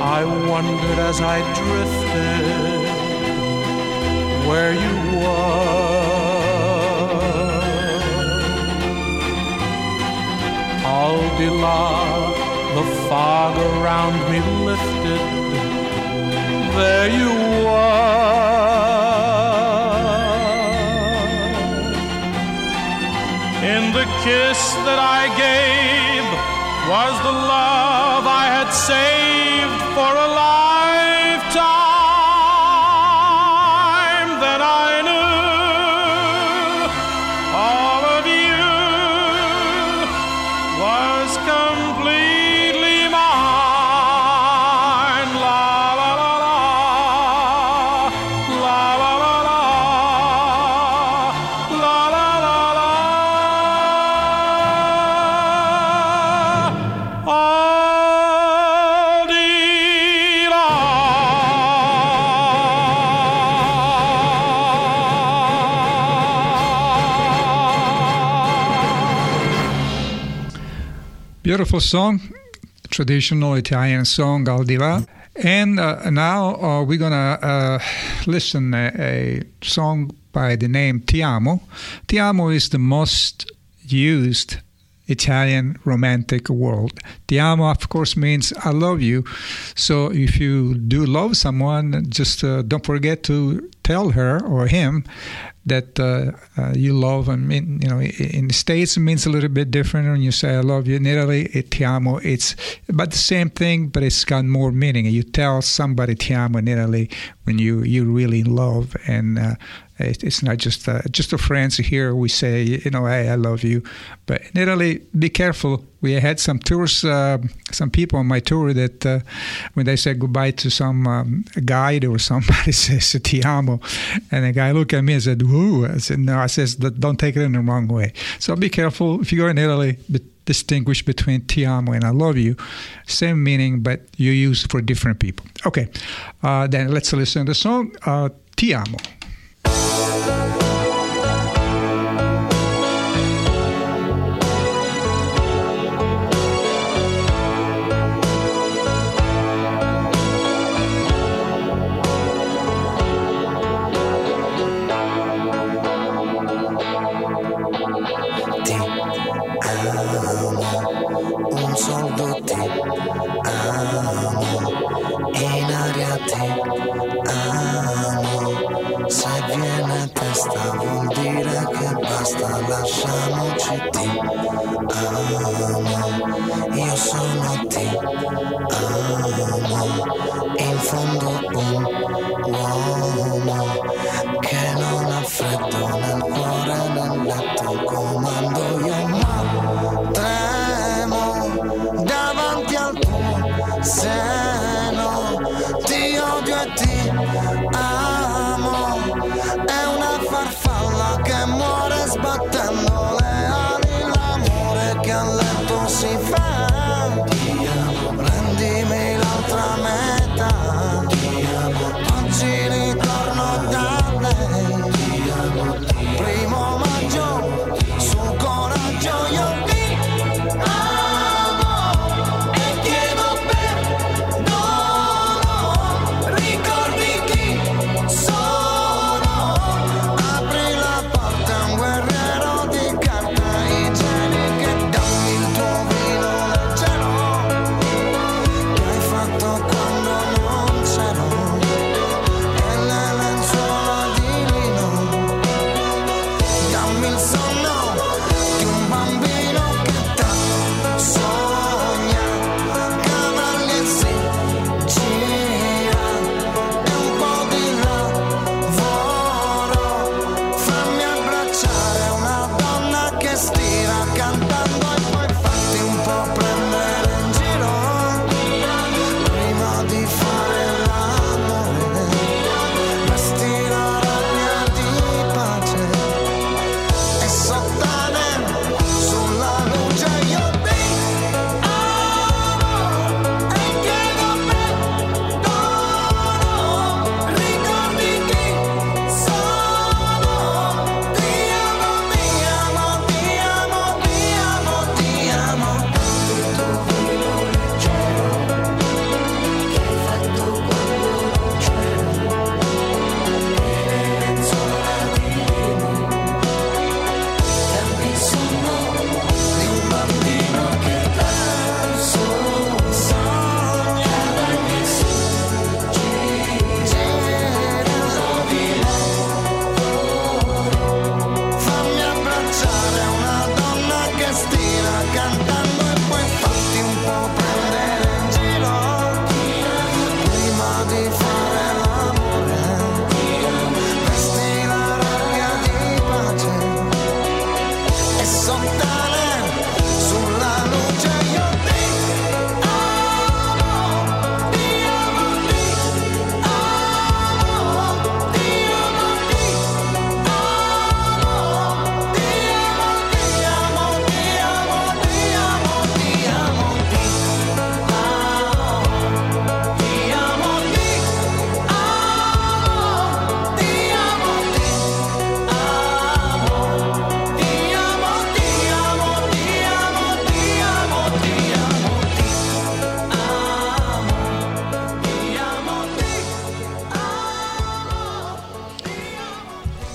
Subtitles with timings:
[0.00, 2.80] I wondered as I drifted
[4.48, 5.58] where you were.
[11.00, 11.82] Al Di Là,
[12.76, 15.22] the fog around me lifted.
[16.76, 17.32] There you
[17.64, 18.87] were.
[24.24, 26.26] Kiss that I gave
[26.90, 27.67] was the love
[71.68, 72.20] Beautiful song,
[72.88, 75.06] traditional Italian song Al Di Là.
[75.36, 77.78] And uh, now uh, we're going to uh,
[78.26, 81.60] listen a, a song by the name Ti Amo.
[82.06, 83.52] Ti Amo is the most
[83.86, 84.56] used
[85.08, 86.92] Italian romantic word.
[87.26, 89.24] Ti amo, of course, means I love you.
[89.74, 95.04] So if you do love someone, just uh, don't forget to tell her or him
[95.68, 97.50] that uh, uh, you love them.
[97.50, 100.56] In, you know, in the States, it means a little bit different when you say
[100.56, 100.96] I love you.
[100.96, 102.56] In Italy, it, ti amo, it's
[102.88, 105.06] about the same thing, but it's got more meaning.
[105.06, 107.10] You tell somebody ti amo in Italy
[107.44, 109.54] when you, you really love and uh,
[109.98, 112.14] it, it's not just uh, just a friends here.
[112.14, 113.82] We say, you know, hey, I love you.
[114.26, 115.84] But in Italy, be careful.
[116.00, 117.38] We had some tours, uh,
[117.72, 119.20] some people on my tour that uh,
[119.74, 123.80] when they said goodbye to some um, guide or somebody says ti amo,
[124.30, 127.18] and the guy looked at me and said, "Who?" I said, "No." I says, "Don't
[127.18, 129.98] take it in the wrong way." So be careful if you go in Italy.
[130.44, 132.56] Distinguish between ti amo and I love you.
[133.06, 135.44] Same meaning, but you use for different people.
[135.66, 135.90] Okay,
[136.42, 138.98] uh, then let's listen to the song uh, Ti amo.
[140.30, 140.67] Oh,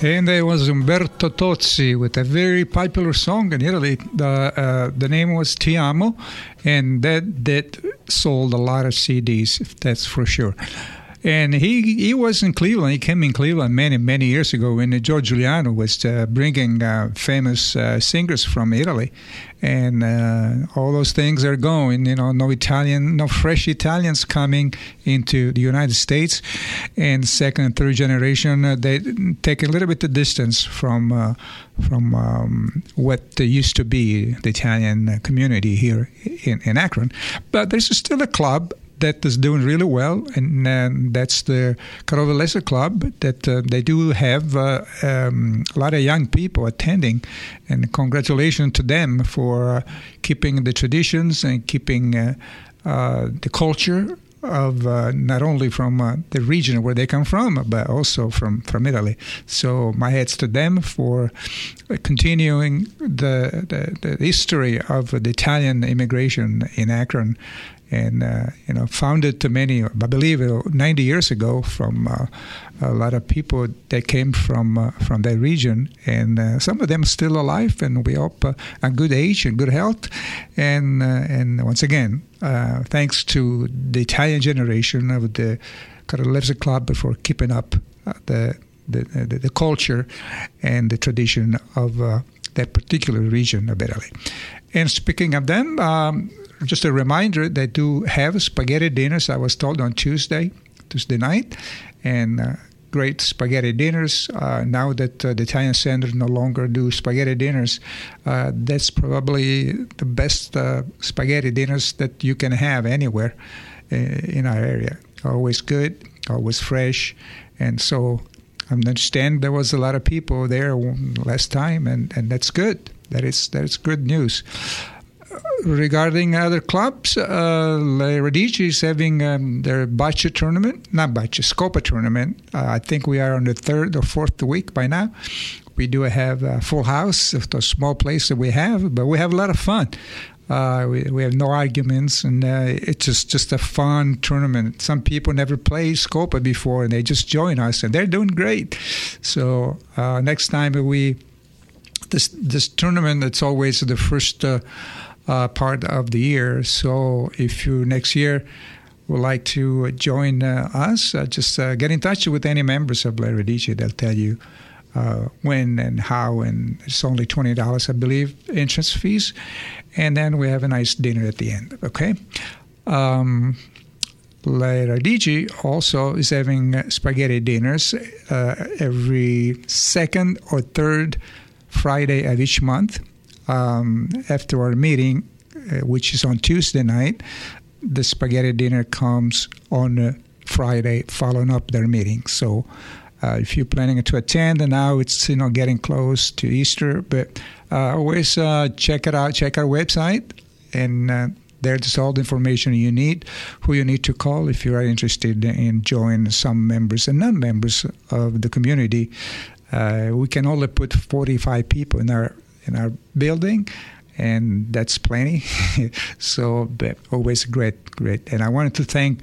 [0.03, 3.95] And there was Umberto Tozzi with a very popular song in Italy.
[4.13, 6.17] The uh, the name was Ti Amo,
[6.65, 7.77] and that that
[8.10, 9.62] sold a lot of CDs.
[9.62, 10.55] if That's for sure.
[11.23, 12.91] And he he was in Cleveland.
[12.91, 17.11] He came in Cleveland many many years ago when George Giuliano was uh, bringing uh,
[17.15, 19.09] famous uh, singers from Italy,
[19.61, 22.05] and uh, all those things are going.
[22.07, 24.73] You know, no Italian, no fresh Italians coming
[25.05, 26.41] into the United States,
[26.97, 28.99] and second and third generation uh, they
[29.43, 31.35] take a little bit of distance from uh,
[31.87, 36.11] from um, what used to be the Italian community here
[36.43, 37.13] in, in Akron.
[37.53, 38.73] But there's still a club
[39.03, 42.93] that is doing really well, and uh, that's the Carovillese Club.
[43.19, 47.22] That uh, they do have uh, um, a lot of young people attending,
[47.69, 49.81] and congratulations to them for uh,
[50.22, 52.33] keeping the traditions and keeping uh,
[52.86, 57.63] uh, the culture of uh, not only from uh, the region where they come from,
[57.67, 59.15] but also from, from Italy.
[59.45, 61.31] So my hats to them for
[62.03, 67.38] continuing the, the, the history of the Italian immigration in Akron
[67.93, 72.25] and uh, you know founded to many, I believe, uh, 90 years ago from uh,
[72.81, 76.88] a lot of people that came from uh, from that region, and uh, some of
[76.88, 80.09] them still alive, and we hope uh, a good age and good health,
[80.57, 82.21] and and once again,
[82.89, 85.59] thanks to the Italian generation of the
[86.07, 87.75] Carovillese Club for keeping up
[88.25, 90.05] the the, the, the, culture
[90.62, 92.19] and the tradition of uh,
[92.55, 94.12] that particular region of Italy.
[94.73, 96.31] And speaking of them, um,
[96.65, 99.29] just a reminder, they do have spaghetti dinners.
[99.29, 100.51] I was told on Tuesday,
[100.89, 101.58] Tuesday night,
[102.03, 102.53] and uh,
[102.91, 104.29] great spaghetti dinners.
[104.36, 107.79] Uh, now that uh, the Italian Center no longer do spaghetti dinners,
[108.25, 113.36] uh, that's probably the best uh, spaghetti dinners that you can have anywhere
[113.91, 114.98] uh, in our area.
[115.25, 117.15] Always good, always fresh,
[117.60, 118.22] and so
[118.70, 122.91] I understand there was a lot of people there last time, and, and that's good.
[123.10, 124.43] That is that is good news.
[125.65, 127.79] Regarding other clubs, uh,
[128.21, 132.41] Radici is having um, their Bocce tournament, not Bocce, Scopa tournament.
[132.53, 135.13] Uh, I think we are on the third or fourth week by now.
[135.75, 139.17] We do have a full house of the small place that we have, but we
[139.17, 139.89] have a lot of fun.
[140.49, 144.81] Uh, we, we have no arguments, and uh, it's just, just a fun tournament.
[144.81, 148.77] Some people never played Scopa before, and they just join us, and they're doing great.
[149.21, 151.15] So uh, next time we
[152.09, 154.45] this this tournament, it's always the first
[155.27, 156.63] uh, uh, part of the year.
[156.63, 158.45] So if you next year
[159.07, 163.27] would like to join uh, us, just get in touch with any members of La
[163.27, 163.75] Radici.
[163.75, 164.37] They'll tell you
[164.95, 169.33] uh, when and how, and it's only twenty dollars, I believe, entrance fees,
[169.97, 171.77] and then we have a nice dinner at the end.
[171.83, 172.15] Okay.
[172.87, 173.55] Um,
[174.45, 174.97] La
[175.63, 177.93] also is having spaghetti dinners
[178.29, 181.17] uh, every second or third
[181.69, 182.99] Friday of each month.
[183.47, 187.21] Um, after our meeting, uh, which is on Tuesday night,
[187.82, 192.25] the spaghetti dinner comes on Friday, following up their meeting.
[192.25, 192.65] So
[193.23, 197.01] uh, if you're planning to attend, and now it's you know getting close to Easter,
[197.01, 199.34] but uh, always uh, check it out.
[199.34, 200.23] Check our website,
[200.73, 201.27] and uh,
[201.62, 203.25] there's all the information you need.
[203.62, 207.86] Who you need to call if you are interested in joining some members and non-members
[208.12, 209.10] of the community.
[209.71, 213.67] Uh, we can only put 45 people in our in our building
[214.17, 215.43] and that's plenty.
[216.19, 218.32] so, but always great, great.
[218.32, 219.21] And I wanted to thank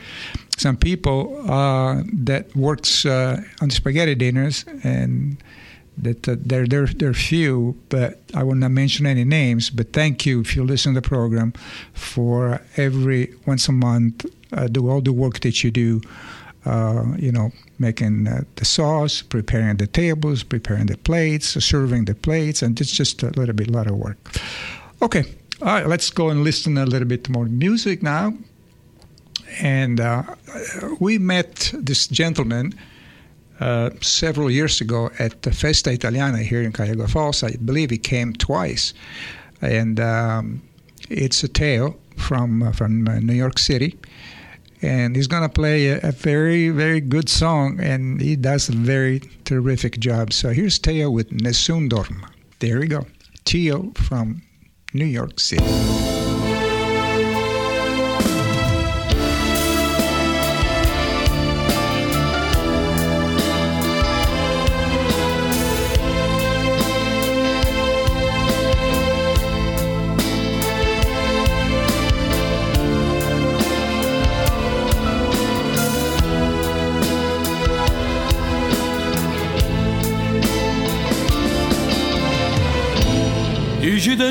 [0.56, 5.42] some people uh, that works uh, on spaghetti dinners, and
[5.96, 9.70] that uh, they're, they're, they're few, but I will not mention any names.
[9.70, 11.52] But thank you if you listen to the program
[11.92, 16.00] for every once a month, uh, do all the work that you do.
[16.66, 22.14] Uh, you know, making uh, the sauce, preparing the tables, preparing the plates, serving the
[22.14, 24.18] plates, and it's just a little bit, a lot of work.
[25.00, 25.24] Okay,
[25.62, 28.34] all right, let's go and listen a little bit more music now.
[29.60, 30.22] And uh,
[31.00, 32.74] we met this gentleman
[33.58, 37.42] uh, several years ago at the Festa Italiana here in Cuyahoga Falls.
[37.42, 38.94] I believe he came twice.
[39.60, 40.62] And um,
[41.08, 43.98] it's a tale from, uh, from New York City.
[44.82, 48.72] And he's going to play a, a, very, very good song, and he does a
[48.72, 50.32] very terrific job.
[50.32, 52.30] So here's Teo with Nessun Dorma.
[52.60, 53.06] There we go.
[53.44, 54.42] Teo from
[54.94, 56.29] New York City.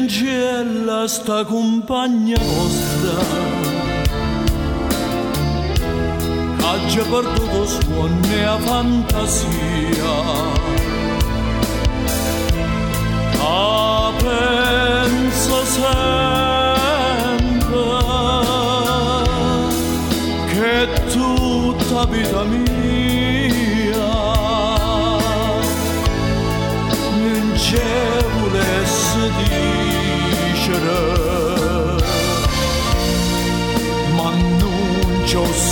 [0.08, 3.20] Cidengella sta compagna vostra.
[6.62, 10.14] Ha già perduto suonne a fantasia.
[13.42, 16.08] Ah, penso sempre
[20.48, 22.79] che tutta vita mia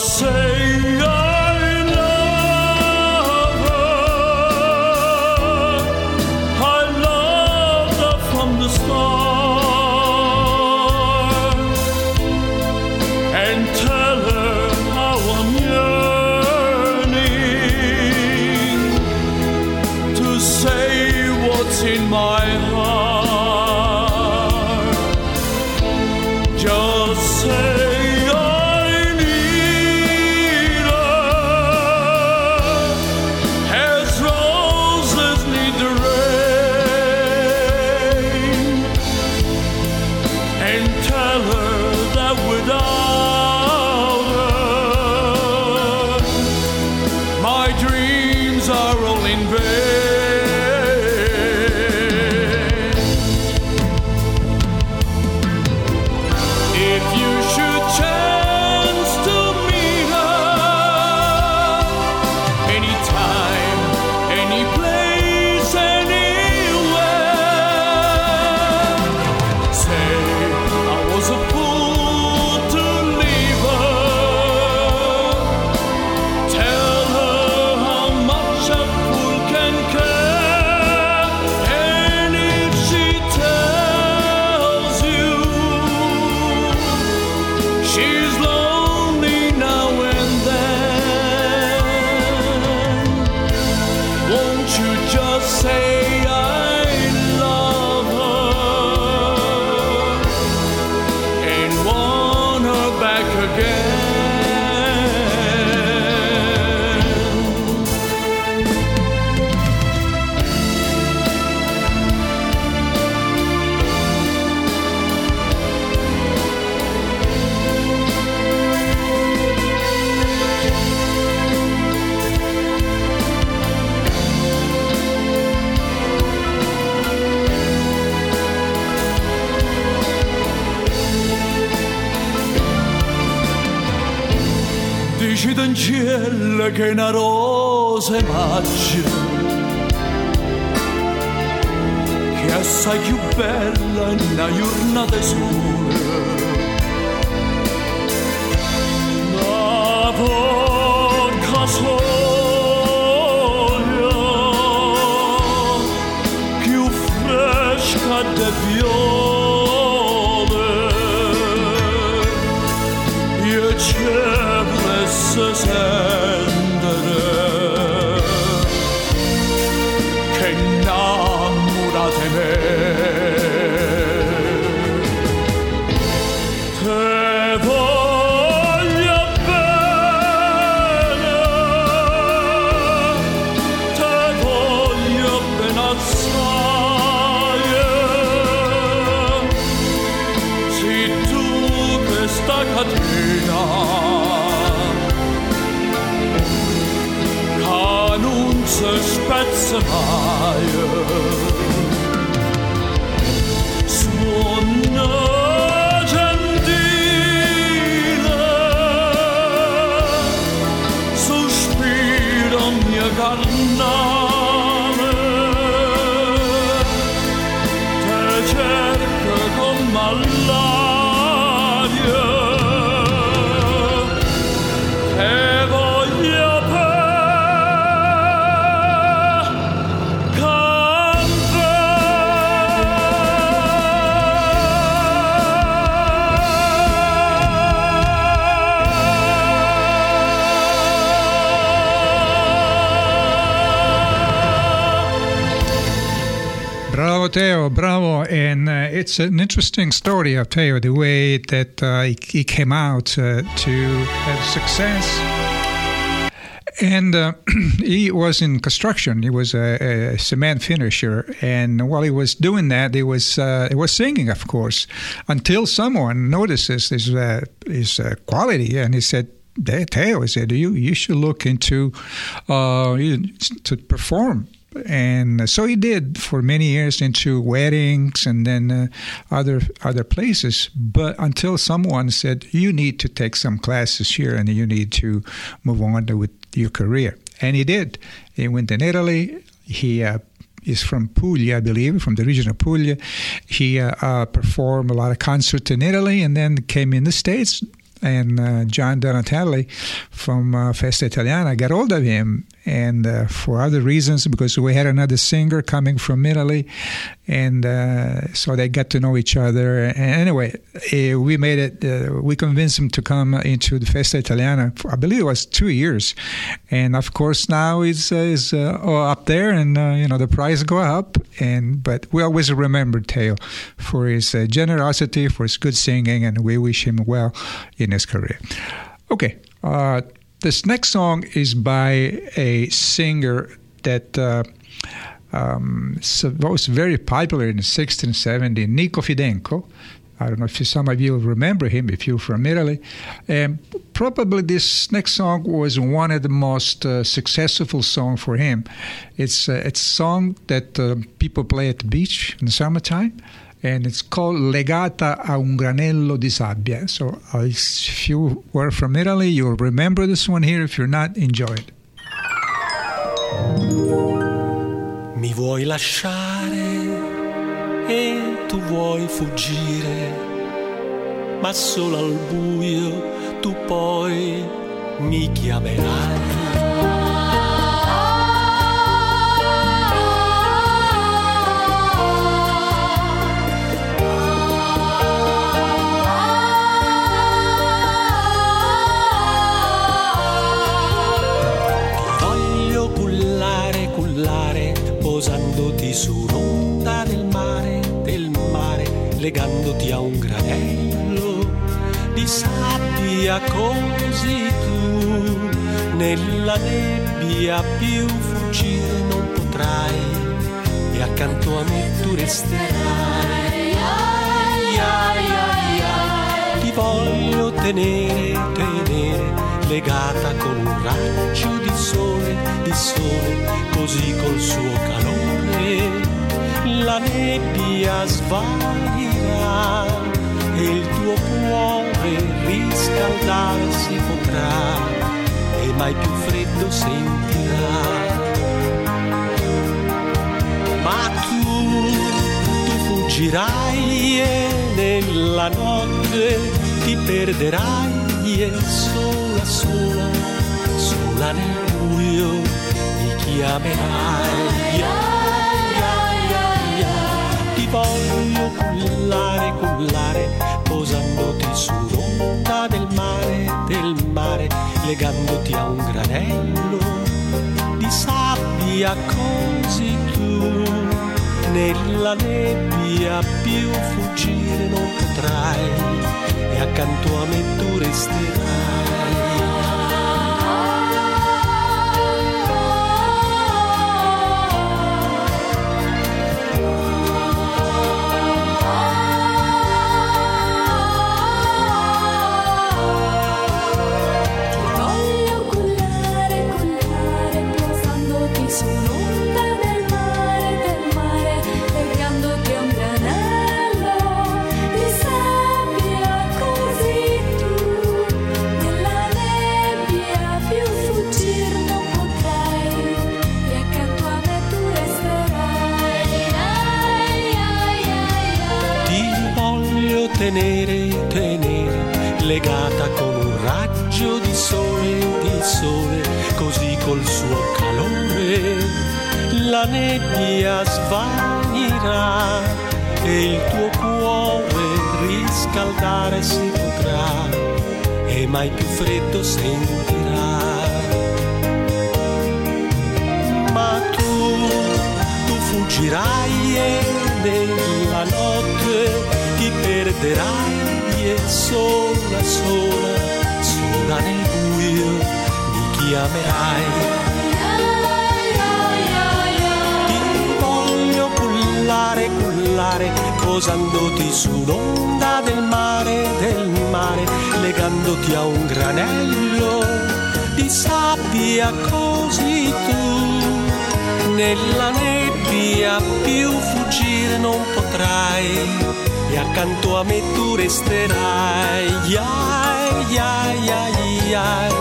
[138.62, 139.04] magia
[142.36, 145.98] che è assai più bella in una giornata sola
[149.36, 152.10] la porca soglia
[156.64, 159.39] più fresca de viole
[247.32, 248.24] Teo, bravo.
[248.24, 252.72] And uh, it's an interesting story of Teo, the way that uh, he, he came
[252.72, 253.88] out uh, to
[254.26, 255.06] have success.
[256.82, 257.34] And uh,
[257.80, 259.22] he was in construction.
[259.24, 263.68] He was a, a, cement finisher, and while he was doing that, he was uh,
[263.70, 264.88] he was singing, of course,
[265.28, 269.28] until someone notices his uh, his uh, quality, and he said,
[269.66, 271.92] "Teo," he said, "you you should look into
[272.48, 272.96] uh,
[273.64, 274.48] to perform."
[274.86, 278.88] And so he did for many years into weddings and then uh,
[279.32, 284.48] other other places but until someone said you need to take some classes here and
[284.50, 285.24] you need to
[285.64, 287.98] move on with your career and he did
[288.34, 290.20] he went in italy he uh,
[290.64, 292.98] is from Puglia, I believe, from the region of Puglia.
[293.46, 297.12] He uh, uh, performed a lot of concerts in Italy and then came in the
[297.12, 297.64] States.
[298.02, 299.68] And uh, John Donatelli
[300.10, 304.74] from uh, Festa Italiana got hold of him, and uh, for other reasons, because we
[304.74, 306.68] had another singer coming from Italy,
[307.28, 309.86] and uh, so they got to know each other.
[309.86, 311.84] And anyway, uh, we made it.
[311.84, 314.74] Uh, we convinced him to come into the Festa Italiana.
[314.76, 316.16] For, I believe it was two years,
[316.70, 321.18] and of course now he's is up there, and you know the price go up.
[321.40, 323.36] And but we always remember Teo
[323.78, 327.34] for his generosity, for his good singing, and we wish him well
[327.78, 328.40] in his career.
[329.12, 329.38] Okay.
[330.42, 333.50] This next song is by a singer
[333.84, 334.44] that uh,
[335.34, 336.00] um,
[336.40, 339.66] was very popular in the 1670, Nico Fidenco.
[340.22, 342.80] I don't know if some of you remember him, if you're from Italy.
[343.28, 343.60] And
[343.94, 348.64] probably this next song was one of the most uh, successful songs for him.
[349.18, 353.12] It's, uh, it's a song that uh, people play at the beach in the summertime
[353.14, 356.88] and Legata a un granello di sabbia.
[356.88, 360.64] So if you were from Italy, you'll remember this one here.
[360.64, 361.72] If you're not, enjoy it.
[365.16, 366.88] Mi vuoi lasciare
[367.88, 370.14] e tu vuoi fuggire,
[371.42, 374.44] ma solo al buio tu poi
[375.00, 376.39] mi chiamerai.
[406.64, 410.28] Nebbia più fuggire non potrai
[410.94, 413.74] e accanto a me tu resterai.
[413.74, 416.62] Ai, ai, ai, ai.
[416.62, 419.34] Ti voglio tenere, tenere,
[419.68, 426.08] legata con un raggio di sole, di sole, così col suo calore
[426.84, 429.86] la nebbia svanirà
[430.56, 434.99] e il tuo cuore riscaldarsi potrà
[435.80, 437.80] mai più freddo sentirà.
[440.84, 441.90] Ma tu,
[442.66, 446.38] tu fuggirai e nella notte
[446.84, 450.10] ti perderai e sola, sola,
[450.76, 454.52] sola nel buio mi chiamerai.
[454.60, 455.84] Ai, ai,
[456.44, 457.54] ai, ai.
[457.56, 460.30] Ti voglio cullare, cullare,
[460.64, 461.48] posandoti
[462.20, 464.48] sull'onda del mare, del mare,
[464.86, 466.78] legandoti a un granello
[467.78, 470.64] di sabbia così tu
[471.52, 475.70] nella nebbia più fuggire non potrai
[476.52, 478.79] e accanto a me tu resterai.
[520.32, 526.02] Tenere, tenere, legata con un raggio di sole, di sole,
[526.36, 528.58] così col suo calore
[529.50, 532.42] la nebbia svanirà
[533.04, 540.38] e il tuo cuore riscaldare si potrà e mai più freddo sentirà.
[543.52, 544.48] Ma tu,
[545.26, 546.82] tu fuggirai e
[547.24, 552.94] nella notte ti perderai e sola, sola,
[553.40, 556.64] sola nel buio mi chiamerai.
[559.88, 560.00] Ti
[560.40, 562.92] voglio cullare, cullare,
[563.24, 567.04] posandoti sull'onda del mare, del mare,
[567.40, 569.64] legandoti a un granello
[570.36, 578.79] di sabbia così tu nella nebbia più fuggire non potrai
[579.20, 581.68] accanto a me tu resterai.
[581.98, 584.52] Ai, ai, ai, ai.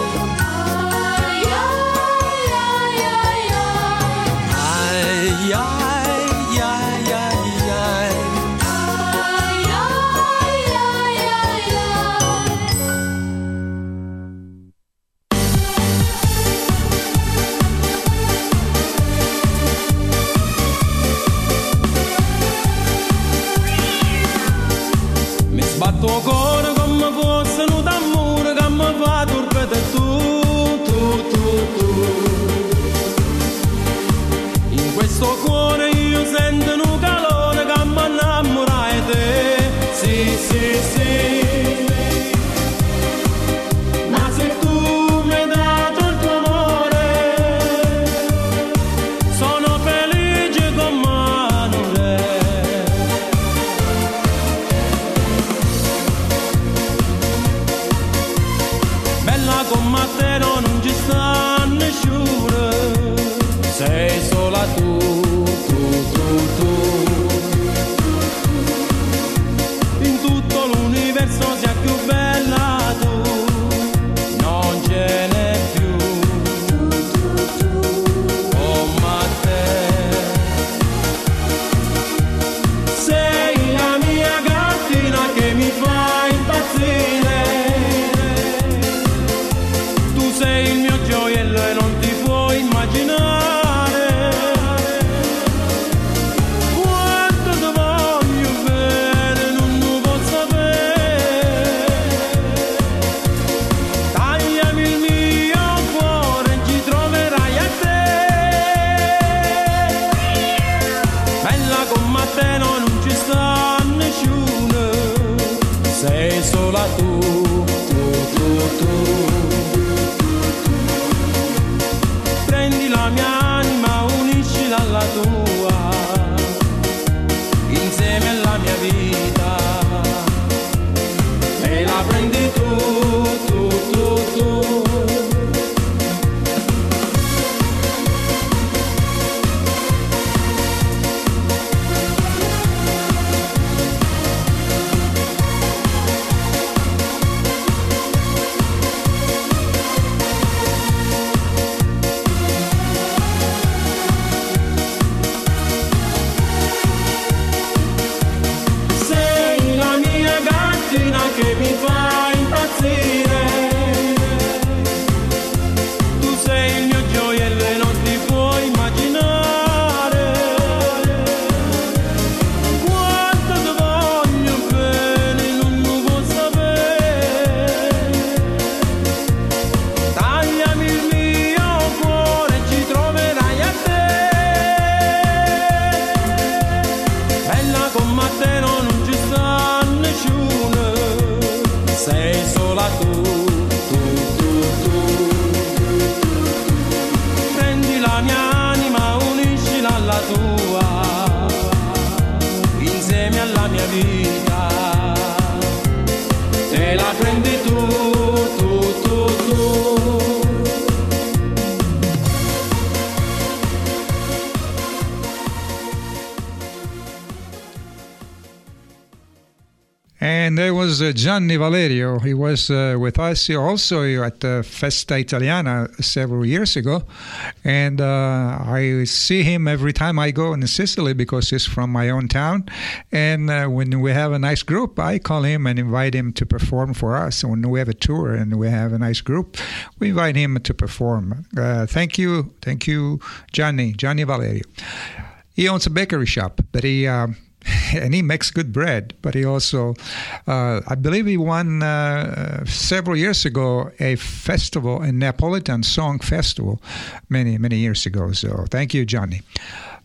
[4.54, 5.77] Ai, ai,
[26.00, 26.67] Mi
[220.98, 222.18] was uh, Gianni Valerio.
[222.18, 227.02] He was uh, with us also at uh, Festa Italiana several years ago.
[227.64, 232.10] And uh, I see him every time I go in Sicily because he's from my
[232.10, 232.66] own town.
[233.12, 236.46] And uh, when we have a nice group, I call him and invite him to
[236.46, 237.44] perform for us.
[237.44, 239.56] When we have a tour and we have a nice group,
[239.98, 241.44] we invite him to perform.
[241.56, 242.54] Uh, thank you.
[242.62, 243.20] Thank you,
[243.52, 244.64] Gianni, Gianni Valerio.
[245.54, 247.06] He owns a bakery shop, but he.
[247.94, 249.14] And he makes good bread.
[249.22, 249.94] But he also,
[250.46, 256.80] uh, I believe, he won uh, several years ago a festival, a Neapolitan song festival,
[257.28, 258.32] many many years ago.
[258.32, 259.40] So thank you, Johnny.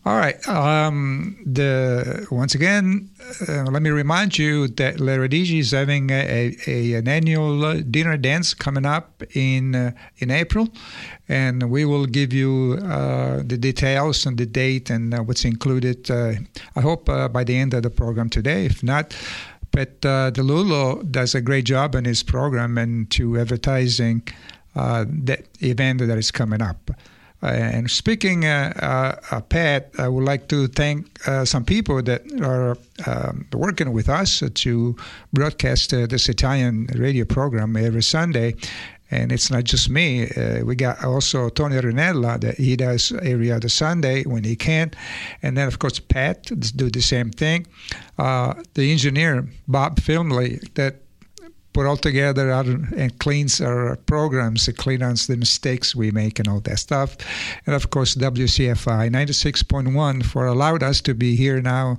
[0.06, 0.36] All right.
[0.46, 3.08] Um, the once again,
[3.48, 8.52] uh, let me remind you that Radici is having a, a, an annual dinner dance
[8.52, 10.68] coming up in uh, in April,
[11.26, 16.10] and we will give you uh, the details and the date and uh, what's included.
[16.10, 16.34] Uh,
[16.76, 18.66] I hope uh, by the end of the program today.
[18.66, 19.16] If not,
[19.70, 24.28] but the Lulo does a great job in his program and to advertising
[24.74, 26.90] the event that is coming up.
[27.44, 32.22] Uh, and speaking, uh, uh, Pat, I would like to thank uh, some people that
[32.42, 34.96] are um, working with us to
[35.34, 38.54] broadcast uh, this Italian radio program every Sunday.
[39.10, 40.30] And it's not just me.
[40.30, 44.92] Uh, we got also Tony Renella that he does every other Sunday when he can.
[45.42, 47.66] And then, of course, Pat do the same thing.
[48.16, 51.03] The engineer, Bob Filmley, that
[51.74, 52.64] put all together our,
[52.96, 57.16] and cleans our programs, cleans the mistakes we make and all that stuff.
[57.66, 61.98] And of course, WCFI 96.1 for allowed us to be here now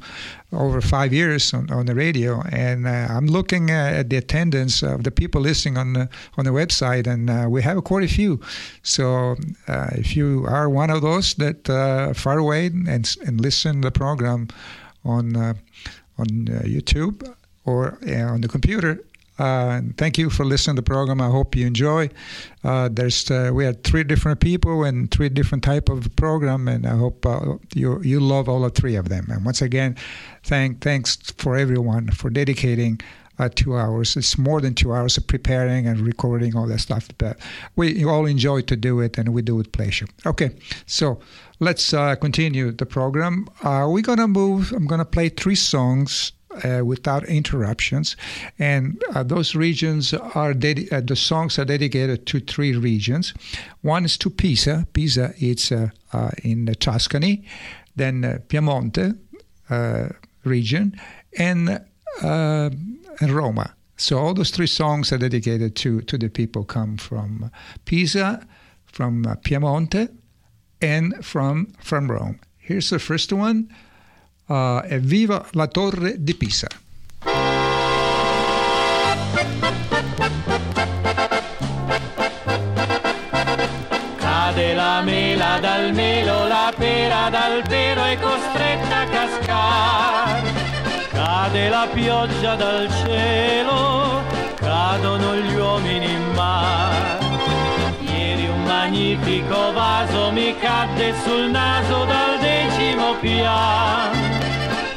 [0.53, 2.41] over five years on, on the radio.
[2.51, 6.51] And uh, I'm looking at the attendance of the people listening on the, on the
[6.51, 8.39] website, and uh, we have quite a few.
[8.82, 9.36] So
[9.67, 12.88] uh, if you are one of those that uh, far away and,
[13.28, 14.47] and listen the program
[15.03, 15.53] on, uh,
[16.17, 19.03] on uh, YouTube or on the computer,
[19.38, 21.20] uh, thank you for listening to the program.
[21.20, 22.10] I hope you enjoy.
[22.64, 26.86] Uh, there's uh, we had three different people and three different type of program, and
[26.86, 29.28] I hope uh, you you love all the three of them.
[29.30, 29.98] And once again,
[30.44, 33.00] thank thanks for everyone for dedicating.
[33.38, 34.16] Uh, two hours.
[34.16, 37.10] It's more than two hours of preparing and recording all that stuff.
[37.18, 37.38] But
[37.76, 40.08] we all enjoy to do it, and we do it with pleasure.
[40.26, 40.52] Okay,
[40.86, 41.20] so
[41.60, 43.50] let's continue the program.
[43.62, 44.72] we're gonna move.
[44.72, 46.32] I'm gonna play three songs
[46.64, 48.16] uh, without interruptions.
[48.60, 53.34] And uh, those regions are uh, the songs are dedicated to three regions.
[53.82, 54.88] One is to Pisa.
[54.93, 55.72] Pisa it's
[56.43, 57.45] in Tuscany,
[57.95, 59.18] then Piemonte
[60.43, 60.99] region,
[61.38, 61.82] and
[62.22, 63.74] and Roma.
[63.97, 67.51] So all those three songs are dedicated to to the people come from
[67.86, 68.45] Pisa,
[68.86, 70.10] from Piemonte,
[70.82, 72.39] and from from Rome.
[72.58, 73.70] Here's the first one.
[74.48, 76.68] Uh, Evviva la Torre di Pisa.
[84.18, 90.54] Cade la mela dal melo, la pera dal pero è costretta a cascare.
[91.10, 94.22] Cade la pioggia dal cielo,
[94.58, 97.24] cadono gli uomini in mare.
[98.66, 104.18] Magnifico vaso mi cadde sul naso dal decimo piano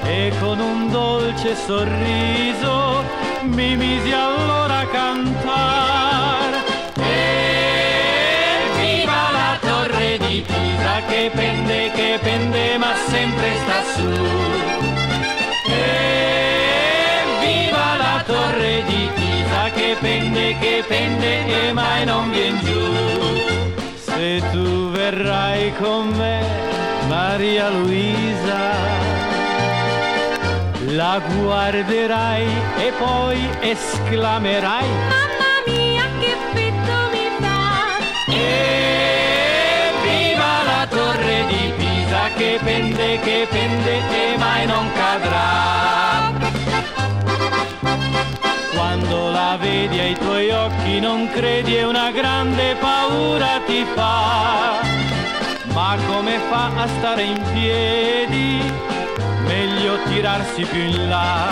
[0.04, 3.04] e con un dolce sorriso
[3.42, 6.56] mi misi allora a cantare.
[6.96, 15.07] E viva la torre di Pisa che pende, che pende ma sempre sta su.
[20.39, 22.82] Pende, che pende e mai non vien giù.
[23.97, 26.41] Se tu verrai con me,
[27.09, 28.62] Maria Luisa,
[31.01, 32.47] la guarderai
[32.78, 34.89] e poi esclamerai.
[35.14, 37.99] Mamma mia che freddo mi fa.
[38.28, 45.68] E viva la torre di Pisa che pende, che pende e mai non cadrà
[49.89, 54.80] la vedi ai tuoi occhi non credi e una grande paura ti fa
[55.72, 58.61] Ma come fa a stare in piedi?
[59.47, 61.47] meglio tirarsi più in là.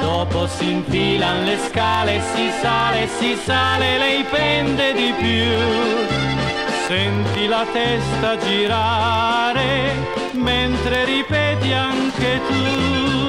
[0.00, 5.50] Dopo si infilan le scale, si sale, si sale, lei pende di più.
[6.86, 9.94] Senti la testa girare
[10.32, 13.25] mentre ripeti anche tu.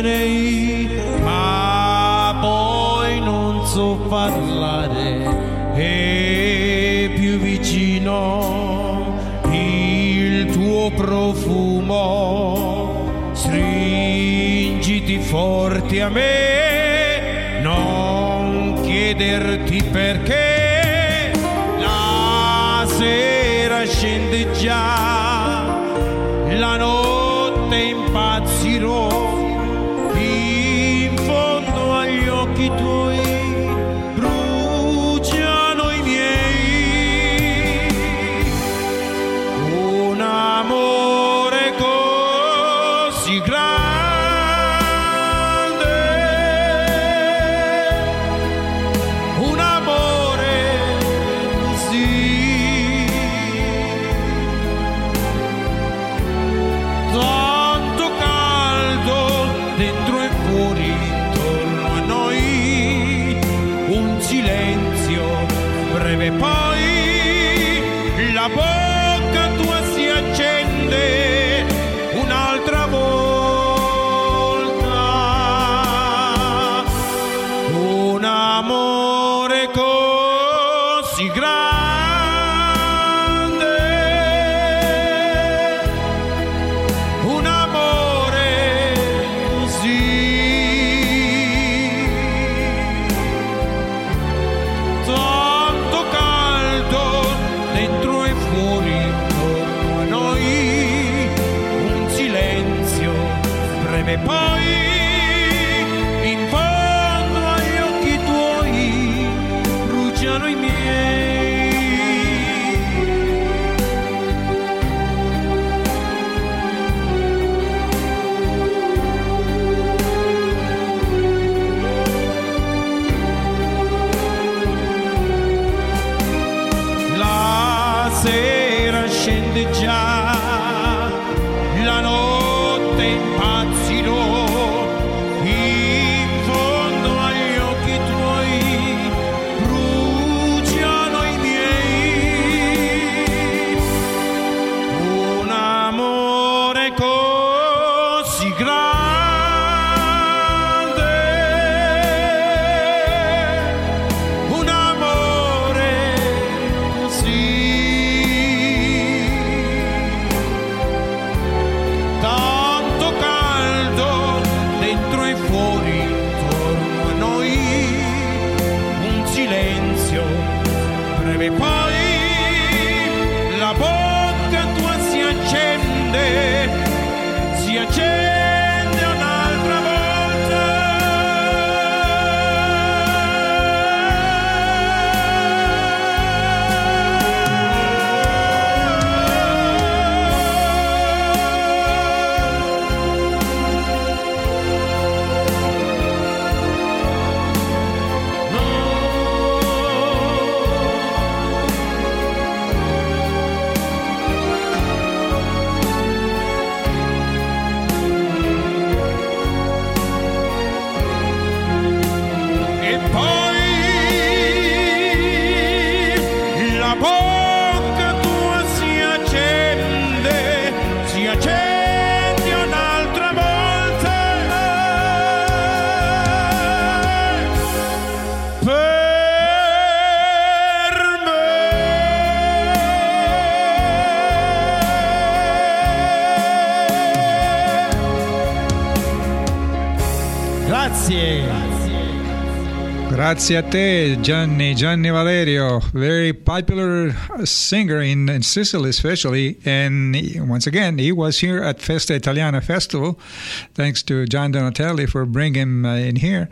[0.00, 0.88] direi,
[1.22, 9.16] ma poi non so parlare, e più vicino
[9.50, 12.10] il tuo profumo,
[13.32, 20.37] stringiti forte a me, non chiederti perché.
[81.18, 81.77] si grande.
[243.38, 247.14] Grazie a te, Gianni, Gianni Valerio, very popular
[247.44, 249.56] singer in, in Sicily, especially.
[249.64, 253.16] And he, once again, he was here at Festa Italiana Festival.
[253.74, 256.48] Thanks to John Donatelli for bringing him uh, in here.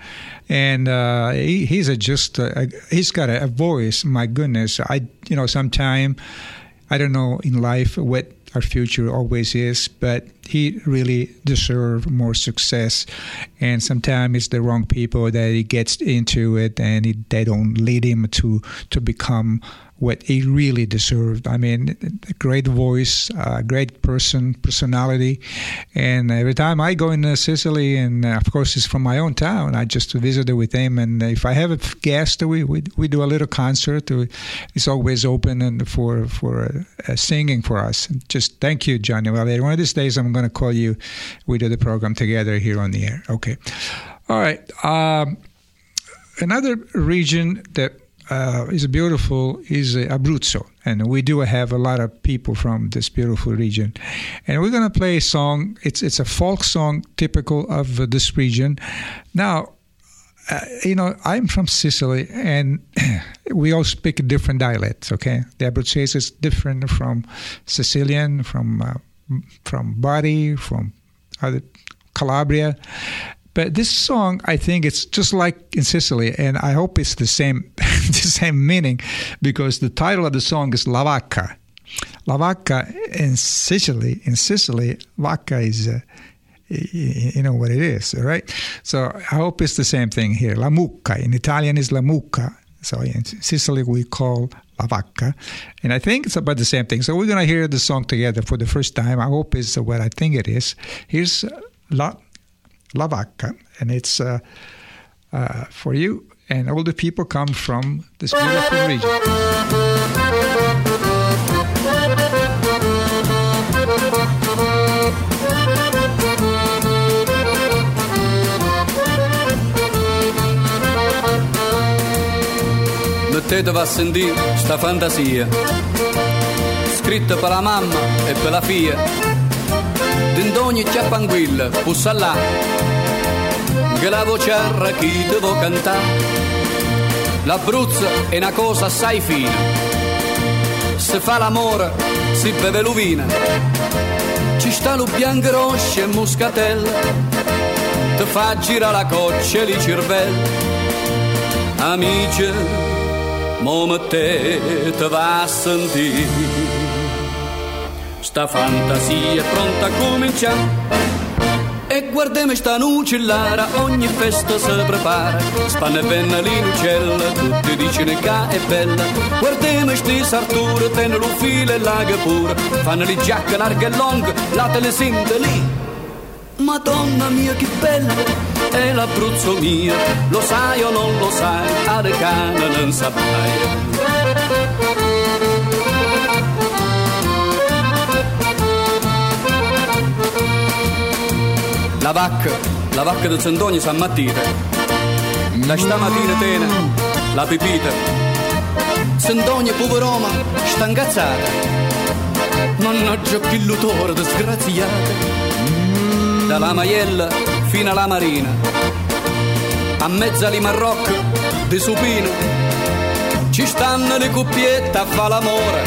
[0.49, 4.05] And uh, he, he's a just, a, he's got a, a voice.
[4.05, 6.14] My goodness, I, you know, sometime
[6.89, 12.32] I don't know in life what our future always is, but he really deserves more
[12.32, 13.05] success.
[13.61, 17.74] And sometimes it's the wrong people that he gets into it, and he, they don't
[17.74, 19.61] lead him to to become
[19.98, 21.48] what he really deserved.
[21.48, 21.96] I mean,
[22.28, 25.40] a great voice, a great person, personality.
[25.94, 29.34] And every time I go in Sicily, and uh, of course it's from my own
[29.34, 30.98] town, I just visit with him.
[30.98, 34.11] And if I have a guest, we we, we do a little concert.
[34.74, 38.09] It's always open and for for uh, singing for us.
[38.28, 39.30] Just thank you, Johnny.
[39.30, 40.96] Well, one of these days I'm going to call you.
[41.46, 43.22] We do the program together here on the air.
[43.30, 43.45] Okay.
[44.28, 44.61] All right.
[44.84, 45.38] Um,
[46.40, 47.92] another region that
[48.30, 52.90] uh, is beautiful is uh, Abruzzo, and we do have a lot of people from
[52.90, 53.94] this beautiful region.
[54.47, 55.78] And we're going to play a song.
[55.82, 58.78] It's it's a folk song typical of uh, this region.
[59.34, 59.74] Now,
[60.51, 62.84] uh, you know, I'm from Sicily, and
[63.55, 65.12] we all speak different dialects.
[65.12, 67.24] Okay, the Abruzzese is different from
[67.66, 68.94] Sicilian, from uh,
[69.64, 70.92] from Bari, from
[71.42, 71.62] other
[72.14, 72.76] Calabria.
[73.57, 77.26] But this song, I think it's just like in Sicily, and I hope it's the
[77.26, 79.00] same, the same meaning,
[79.40, 81.57] because the title of the song is La Vacca.
[82.26, 82.86] La Vacca
[83.18, 86.00] in Sicily, in Sicily, Vacca is, uh,
[86.68, 88.44] you know what it is, right?
[88.82, 90.54] So I hope it's the same thing here.
[90.54, 92.54] La Mucca in Italian is La Mucca.
[92.82, 95.32] So in Sicily we call La Vacca,
[95.82, 97.00] and I think it's about the same thing.
[97.00, 99.18] So we're gonna hear the song together for the first time.
[99.18, 100.74] I hope it's what I think it is.
[101.09, 101.42] Here's
[101.88, 102.16] La
[102.97, 104.38] La Vacca, and it's uh,
[105.32, 106.26] uh, for you.
[106.49, 109.11] And all the people come from this beautiful region.
[123.32, 125.49] Mettetevi a sentire sta fantasia,
[126.94, 127.94] scritta per la mamma
[128.26, 129.36] e per la figlia
[130.36, 132.34] d'indogni chiappanguilla, pussa là,
[134.07, 135.98] che la vociarra chi devo cantare.
[137.42, 139.50] L'Abruzzo è una cosa assai fina,
[140.94, 141.90] se fa l'amore
[142.34, 143.24] si beve l'uvina,
[144.59, 146.90] ci sta lo bianco e muscatella,
[148.16, 150.50] te fa girare la coccia e li cervelli.
[151.78, 152.48] Amici,
[153.59, 156.84] mo mettete va a sentire
[158.20, 160.86] sta fantasia è pronta a cominciare.
[161.97, 165.38] E guardiamo sta nucellare, ogni festa si prepara.
[165.64, 169.03] Spanne e penna l'inucella, tutti dicono che è bella.
[169.38, 172.55] Guardiamo sti sarture, tengono lo filo e laga pure.
[172.82, 175.62] Fanno le giacche larghe e lunghe, la te le sente lì.
[176.57, 178.12] Madonna mia che bella,
[178.72, 179.94] è l'Abruzzo mio,
[180.28, 185.15] lo sai o non lo sai, a cane non saprai.
[192.07, 192.52] La vacca,
[192.92, 194.32] la vacca di Sant'Onio San Mattino.
[195.54, 196.66] Da stamattina tena,
[197.34, 197.90] la pipita.
[199.16, 200.28] Sant'Onio, poveroma,
[200.66, 201.48] sta incazzata.
[202.76, 205.11] Mannaggia che l'utore disgraziata.
[206.46, 207.26] Dalla maiella
[207.70, 208.50] fino alla marina.
[209.98, 211.11] A mezza di Marocco,
[211.66, 212.30] di supino.
[213.50, 215.82] Ci stanno le coppiette a fa l'amore.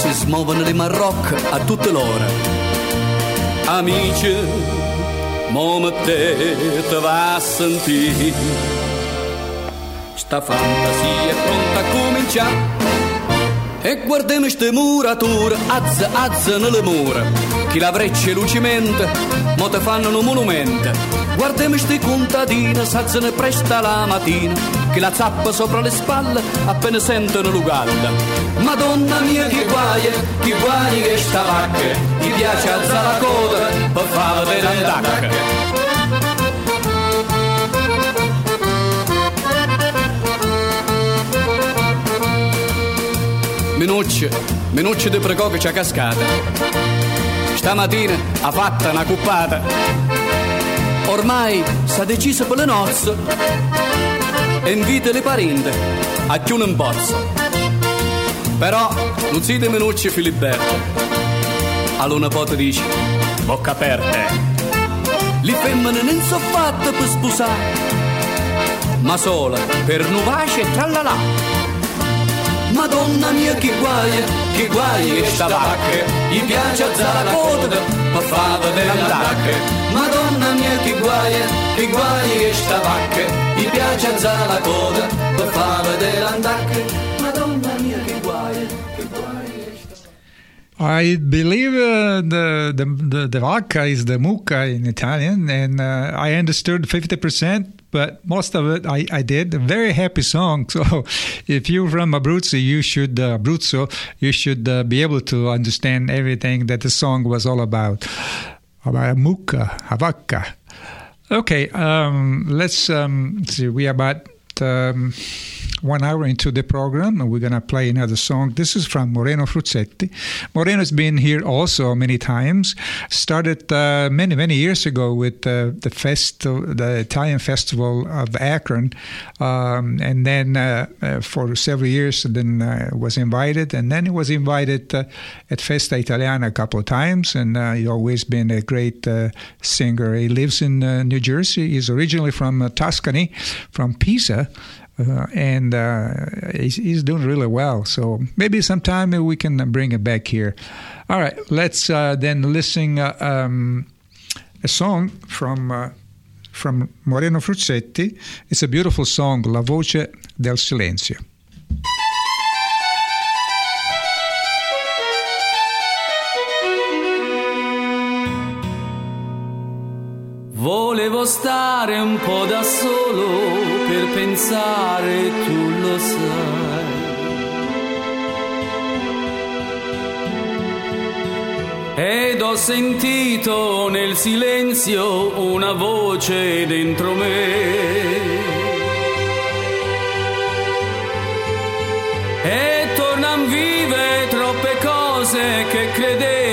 [0.00, 2.57] Si smuovono le Marocco a tutte l'ore.
[3.70, 4.34] Amici,
[5.50, 8.32] mo mettete va a sentire
[10.14, 12.56] sta fantasia è pronta a cominciare.
[13.82, 19.08] E guardiamo ste murature azza azza nelle mura chi la breccia e lucimenta
[19.56, 20.90] mo te fanno un monumento.
[21.36, 24.54] Guardiamo ste contadine s'alzano presta la mattina
[24.92, 28.10] chi la zappa sopra le spalle appena sentono l'ugalla
[28.58, 30.10] madonna mia che guaia
[30.40, 31.78] che guai che sta vacca
[32.18, 33.58] gli piace alzare la coda
[33.92, 35.36] per fare vedere
[43.76, 44.28] Minucci,
[44.72, 46.87] Minucci di pregò che c'è cascata.
[47.58, 49.60] Stamattina ha fatta una cuppata.
[51.06, 53.16] Ormai s'ha deciso per le nozze
[54.62, 55.68] e invita le parenti
[56.28, 57.32] a chiudere un bozzo.
[58.58, 58.88] Però
[59.40, 60.76] zio di Minucci Filiberto
[61.96, 62.82] all'una pote dice
[63.44, 64.46] bocca aperta
[65.42, 67.72] le femmine non sono fatte per sposare,
[69.00, 71.77] ma sola per nuvace e trallalà.
[72.78, 74.22] Madonna mia che guai,
[74.54, 77.76] che guai sta vacca, gli piace alzare la coda
[78.12, 79.56] per far vedere l'andacca.
[79.92, 81.34] Madonna mia che guai,
[81.74, 85.06] che guai sta vacca, gli piace alzare la coda
[85.36, 86.78] per far vedere l'andacca.
[87.20, 88.66] Madonna mia che guai,
[88.96, 89.46] che guai
[90.80, 96.12] I believe uh, the, the the the vacca is the mucca in Italian, and uh,
[96.14, 99.54] I understood fifty percent, but most of it I, I did.
[99.54, 100.66] A very happy song.
[100.78, 101.04] So,
[101.46, 106.10] if you're from Abruzzo, you should uh, Abruzzo, you should uh, be able to understand
[106.10, 108.06] everything that the song was all about.
[108.84, 110.54] About a mucca, a.
[111.30, 113.68] Okay, um, let's um, see.
[113.68, 114.28] We are about.
[114.62, 115.12] Um,
[115.82, 118.50] one hour into the program, we're going to play another song.
[118.54, 120.10] This is from Moreno Fruzzetti.
[120.54, 122.74] Moreno's been here also many times.
[123.10, 128.92] Started uh, many, many years ago with uh, the fest, the Italian Festival of Akron,
[129.40, 134.10] um, and then uh, uh for several years, then uh, was invited, and then he
[134.10, 135.04] was invited uh,
[135.50, 139.06] at Festa Italiana a couple of times, and he's always been a great
[139.62, 140.14] singer.
[140.14, 141.70] He lives in New Jersey.
[141.70, 143.32] He's originally from Tuscany,
[143.70, 144.47] from Pisa.
[144.98, 146.10] Uh, and uh,
[146.54, 147.84] he's, he's, doing really well.
[147.84, 150.56] So maybe sometime we can bring it back here.
[151.08, 153.86] All right, let's uh, then listen um,
[154.64, 155.92] a song from
[156.50, 158.18] from Moreno Fruzzetti.
[158.48, 161.18] It's a beautiful song, La voce del silenzio.
[170.50, 173.67] Volevo stare un po' da solo
[174.18, 176.96] pensare, tu lo sai.
[181.94, 187.36] Ed ho sentito nel silenzio una voce dentro me.
[192.42, 196.47] E tornan vive troppe cose che credevo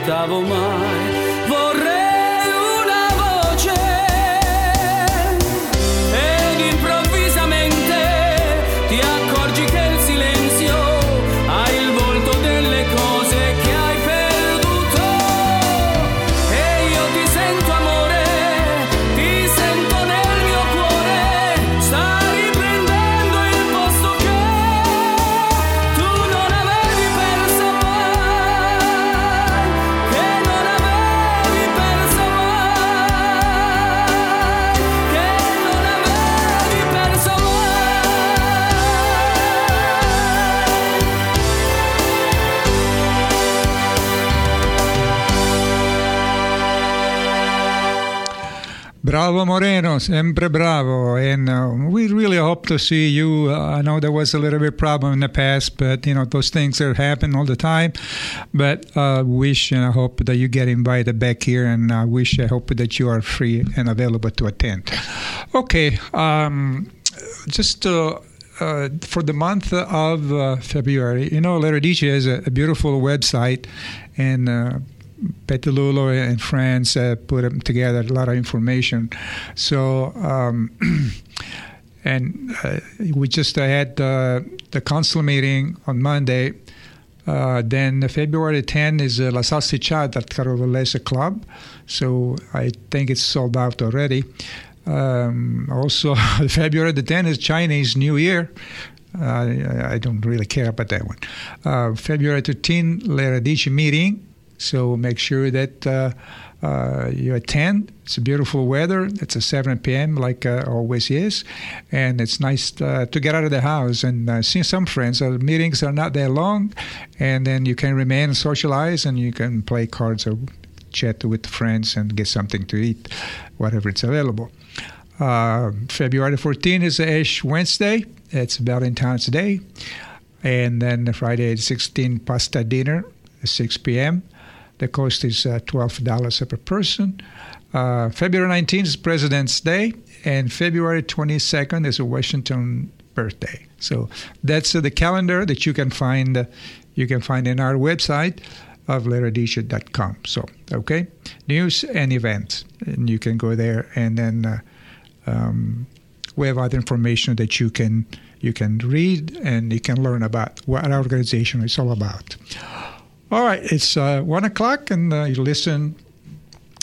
[0.00, 0.65] octavo mar.
[49.26, 51.16] Bravo Moreno, sempre bravo.
[51.16, 53.48] And uh, we really hope to see you.
[53.50, 56.24] Uh, I know there was a little bit problem in the past, but you know
[56.24, 57.92] those things that happen all the time.
[58.54, 62.38] But uh, wish and I hope that you get invited back here, and I wish
[62.38, 64.92] I hope that you are free and available to attend.
[65.56, 66.88] Okay, um,
[67.48, 67.84] just.
[67.84, 68.20] Uh,
[68.58, 73.02] uh, for the month of uh, February, you know, La Radici has a, a beautiful
[73.02, 73.66] website,
[74.16, 74.78] and uh,
[75.46, 79.10] Pettilulo and friends uh, put together a lot of information.
[79.54, 80.70] So, um,
[82.04, 82.80] and uh,
[83.14, 84.40] we just had uh,
[84.70, 86.52] the council meeting on Monday.
[87.26, 91.44] Uh, then February 10 is uh, La Salsicciata at Carovillese Club.
[91.86, 94.24] So I think it's sold out already.
[94.86, 96.14] Um, also,
[96.48, 98.50] February the 10th is Chinese New Year.
[99.18, 101.18] I, I don't really care about that one.
[101.64, 104.26] Uh, February 13, La Radici meeting.
[104.58, 106.10] So make sure that uh,
[106.62, 107.92] uh, you attend.
[108.04, 109.04] It's a beautiful weather.
[109.04, 110.16] It's a 7 p.m.
[110.16, 111.44] like uh, always is,
[111.92, 115.18] and it's nice uh, to get out of the house and uh, see some friends.
[115.18, 116.72] The meetings are not that long,
[117.18, 120.38] and then you can remain and socialize, and you can play cards or
[120.92, 123.08] chat with friends and get something to eat,
[123.58, 124.50] whatever it's available.
[125.20, 128.04] Uh, February 14 is Ash Wednesday.
[128.30, 129.60] It's Valentine's Day.
[130.42, 133.04] And then Friday at 16 pasta dinner
[133.42, 134.22] at 6 p.m.
[134.78, 137.20] The cost is uh, $12 per person.
[137.72, 143.66] Uh, February 19th is President's Day, and February 22nd is a Washington birthday.
[143.78, 144.08] So
[144.42, 146.46] that's uh, the calendar that you can find.
[146.94, 148.38] You can find in our website
[148.88, 150.16] of l'eredice.com.
[150.24, 151.08] So okay,
[151.48, 154.60] news and events, and you can go there, and then uh,
[155.26, 155.86] um,
[156.36, 158.06] we have other information that you can
[158.40, 162.36] you can read and you can learn about what our organization is all about.
[163.28, 165.96] All right, it's uh, one o'clock, and uh, you listen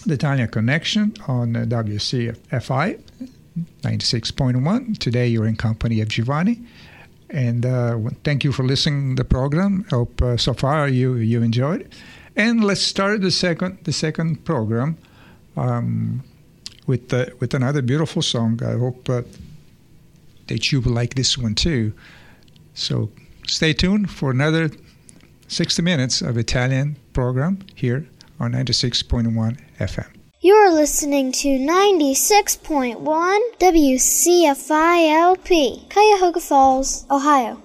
[0.06, 3.00] the Italian Connection on uh, WCFI
[3.82, 4.98] 96.1.
[4.98, 6.60] Today you're in company of Giovanni,
[7.30, 9.86] and uh, thank you for listening to the program.
[9.89, 11.88] Hope uh, so far you you enjoyed.
[12.36, 14.98] And let's start the second the second program
[15.56, 16.26] um,
[16.88, 18.62] with uh, with another beautiful song.
[18.62, 19.06] I hope
[20.48, 21.94] that you will like this one too.
[22.74, 23.12] So
[23.48, 24.72] stay tuned for another
[25.48, 28.08] 60 minutes of Italian program here
[28.39, 30.08] on 96.1 FM.
[30.41, 33.00] You're listening to 96.1
[33.60, 34.70] WCFILP,
[35.89, 37.62] Cuyahoga Falls, Ohio.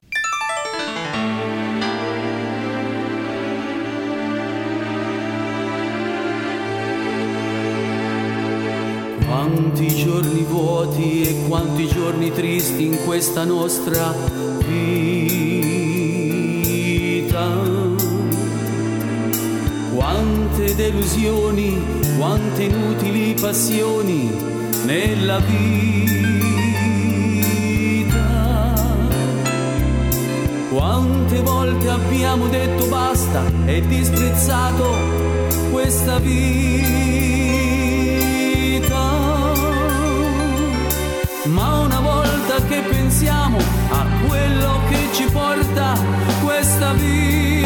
[9.26, 15.17] Quanti giorni vuoti e quanti giorni tristi in questa nostra vita.
[20.78, 21.82] Delusioni,
[22.16, 24.30] quante inutili passioni
[24.84, 25.96] nella vita.
[30.70, 34.94] Quante volte abbiamo detto basta e disprezzato
[35.72, 37.16] questa vita.
[41.46, 43.58] Ma una volta che pensiamo
[43.90, 45.98] a quello che ci porta
[46.44, 47.57] questa vita,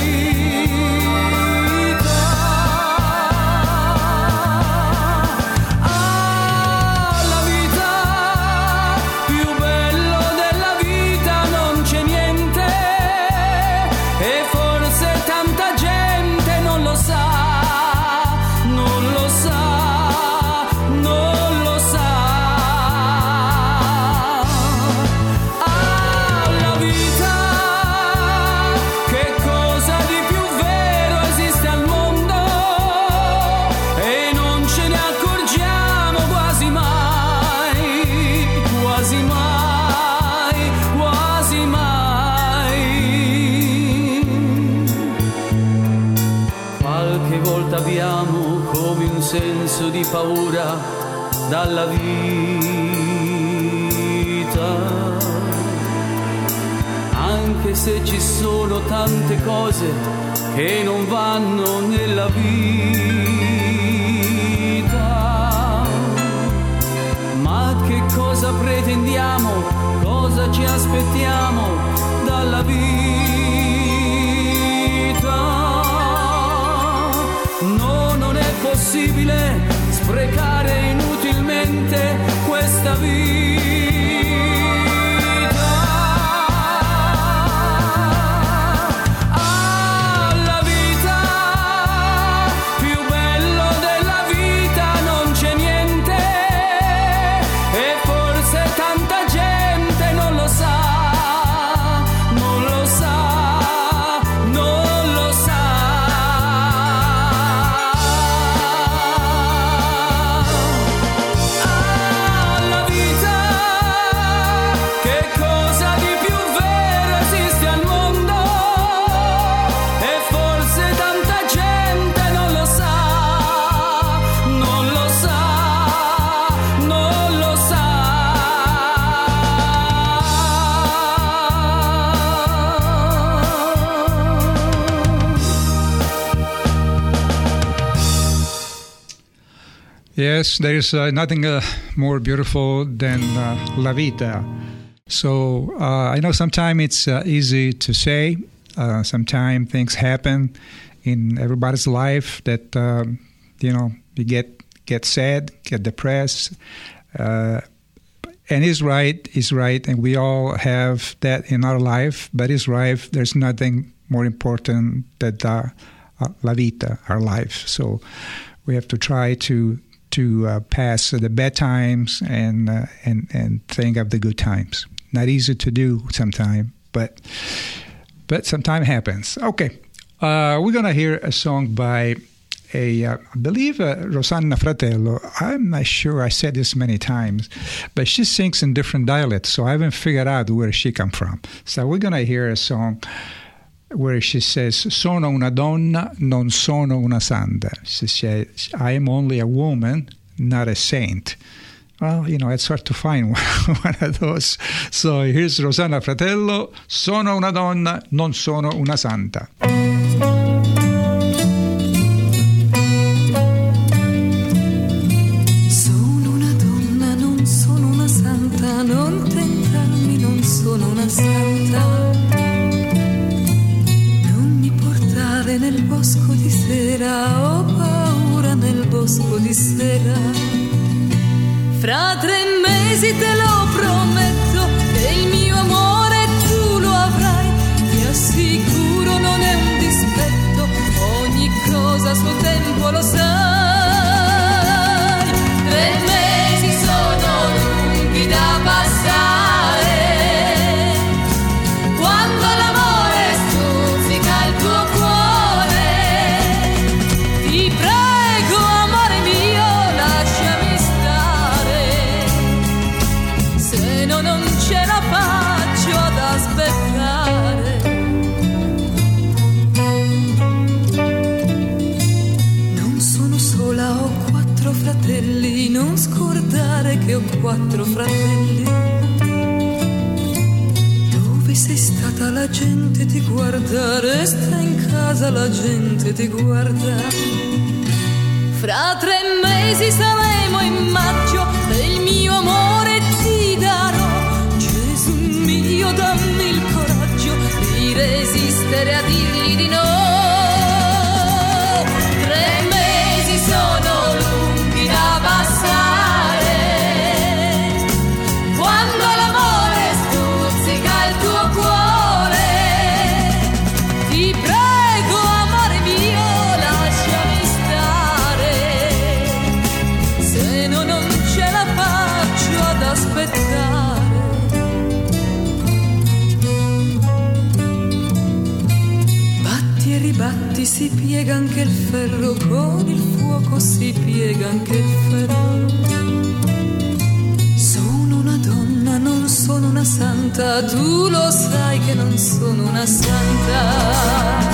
[49.93, 50.77] di paura
[51.49, 53.13] dalla vita
[57.63, 59.87] anche se ci sono tante cose
[60.55, 63.11] che non vanno nella vita.
[67.41, 69.51] Ma che cosa pretendiamo?
[70.03, 71.63] Cosa ci aspettiamo
[72.25, 72.81] dalla vita?
[77.61, 79.72] No, non è possibile
[80.03, 84.02] sprecare inutilmente questa vita.
[140.23, 141.61] Yes, there is uh, nothing uh,
[141.97, 144.45] more beautiful than uh, La Vita.
[145.09, 148.37] So uh, I know sometimes it's uh, easy to say.
[148.77, 150.55] Uh, sometimes things happen
[151.03, 153.19] in everybody's life that um,
[153.59, 156.53] you know you get get sad, get depressed.
[157.19, 162.31] And he's right, he's right, and we all have that in our life.
[162.33, 162.97] But he's right.
[163.11, 165.39] There's nothing more important than
[166.43, 167.67] la vita, our life.
[167.67, 168.01] So
[168.67, 169.81] we have to try to
[170.13, 174.87] to uh, pass the bad times and uh, and and think of the good times.
[175.13, 177.21] Not easy to do sometimes, but
[178.29, 179.37] but sometimes happens.
[179.43, 179.79] Okay,
[180.21, 182.17] uh, we're gonna hear a song by
[182.75, 185.21] a uh, I believe uh, Rosanna Fratello.
[185.41, 186.23] I'm not sure.
[186.23, 187.49] I said this many times,
[187.95, 191.41] but she sings in different dialects, so I haven't figured out where she come from.
[191.65, 193.03] So we're gonna hear a song
[193.95, 197.71] where she says, Sono una donna, non sono una santa.
[197.85, 201.37] She says, I am only a woman, not a saint.
[202.01, 203.37] Well, you know, it's hard to find
[203.83, 204.59] one of those.
[204.91, 209.49] So here's Rosanna Fratello, Sono una donna, non sono una santa.
[227.03, 230.17] Sera, ho paura nel bosco di sera.
[231.81, 234.61] Fra tre mesi te lo prometto,
[234.93, 235.42] che il mio
[277.53, 278.65] quattro fratelli.
[281.11, 286.97] Dove sei stata la gente ti guarda, resta in casa la gente ti guarda.
[288.61, 294.57] Fra tre mesi saremo in maggio e il mio amore ti darò.
[294.57, 297.35] Gesù mio, dammi il coraggio
[297.75, 299.92] di resistere a dirgli di no.
[330.73, 335.67] Si piega anche il ferro, con il fuoco si piega anche il ferro.
[337.59, 344.53] Sono una donna, non sono una santa, tu lo sai che non sono una santa.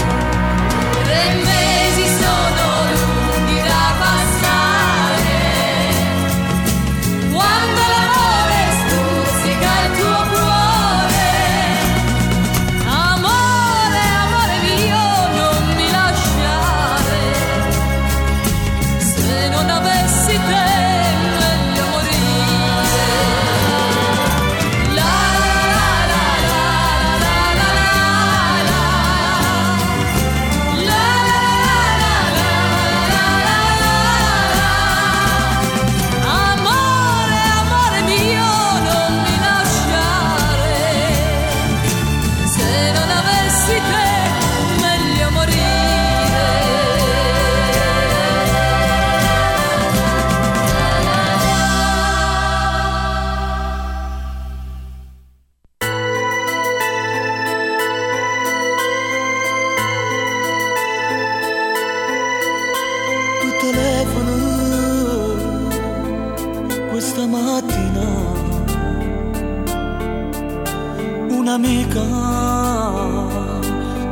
[71.59, 72.07] Un'amica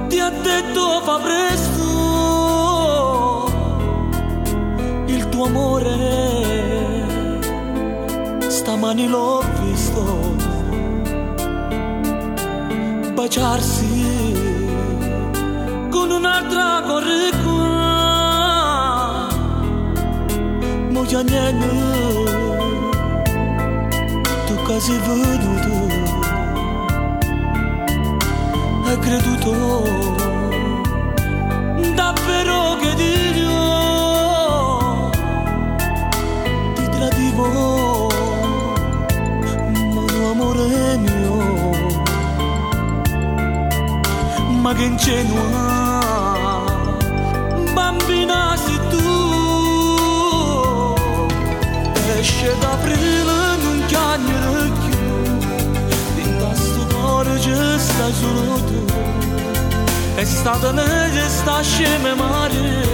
[0.08, 1.84] ti ha detto fa presto
[5.06, 7.04] il tuo amore
[8.48, 10.34] stamani l'ho visto
[13.14, 14.34] baciarsi
[15.90, 17.74] con un'altra corre qua
[20.90, 21.94] Mo c'è niente
[24.46, 26.05] tu sei venuto
[28.98, 29.52] creduto
[31.94, 33.50] davvero che Dio
[36.74, 38.08] ti tradivo
[39.92, 41.34] ma amore mio
[44.60, 45.75] ma che ingenua
[57.38, 58.84] c'è sta tu
[60.14, 62.84] è stata meglio sta scema mare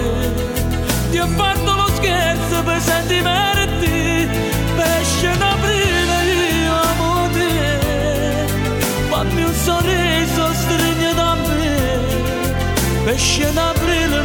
[1.10, 4.28] ti ho fatto lo scherzo per sentimenti
[5.00, 6.18] esce d'aprile
[6.64, 8.46] io amo te
[9.10, 14.22] fammi un sorriso stringi da me esce d'aprile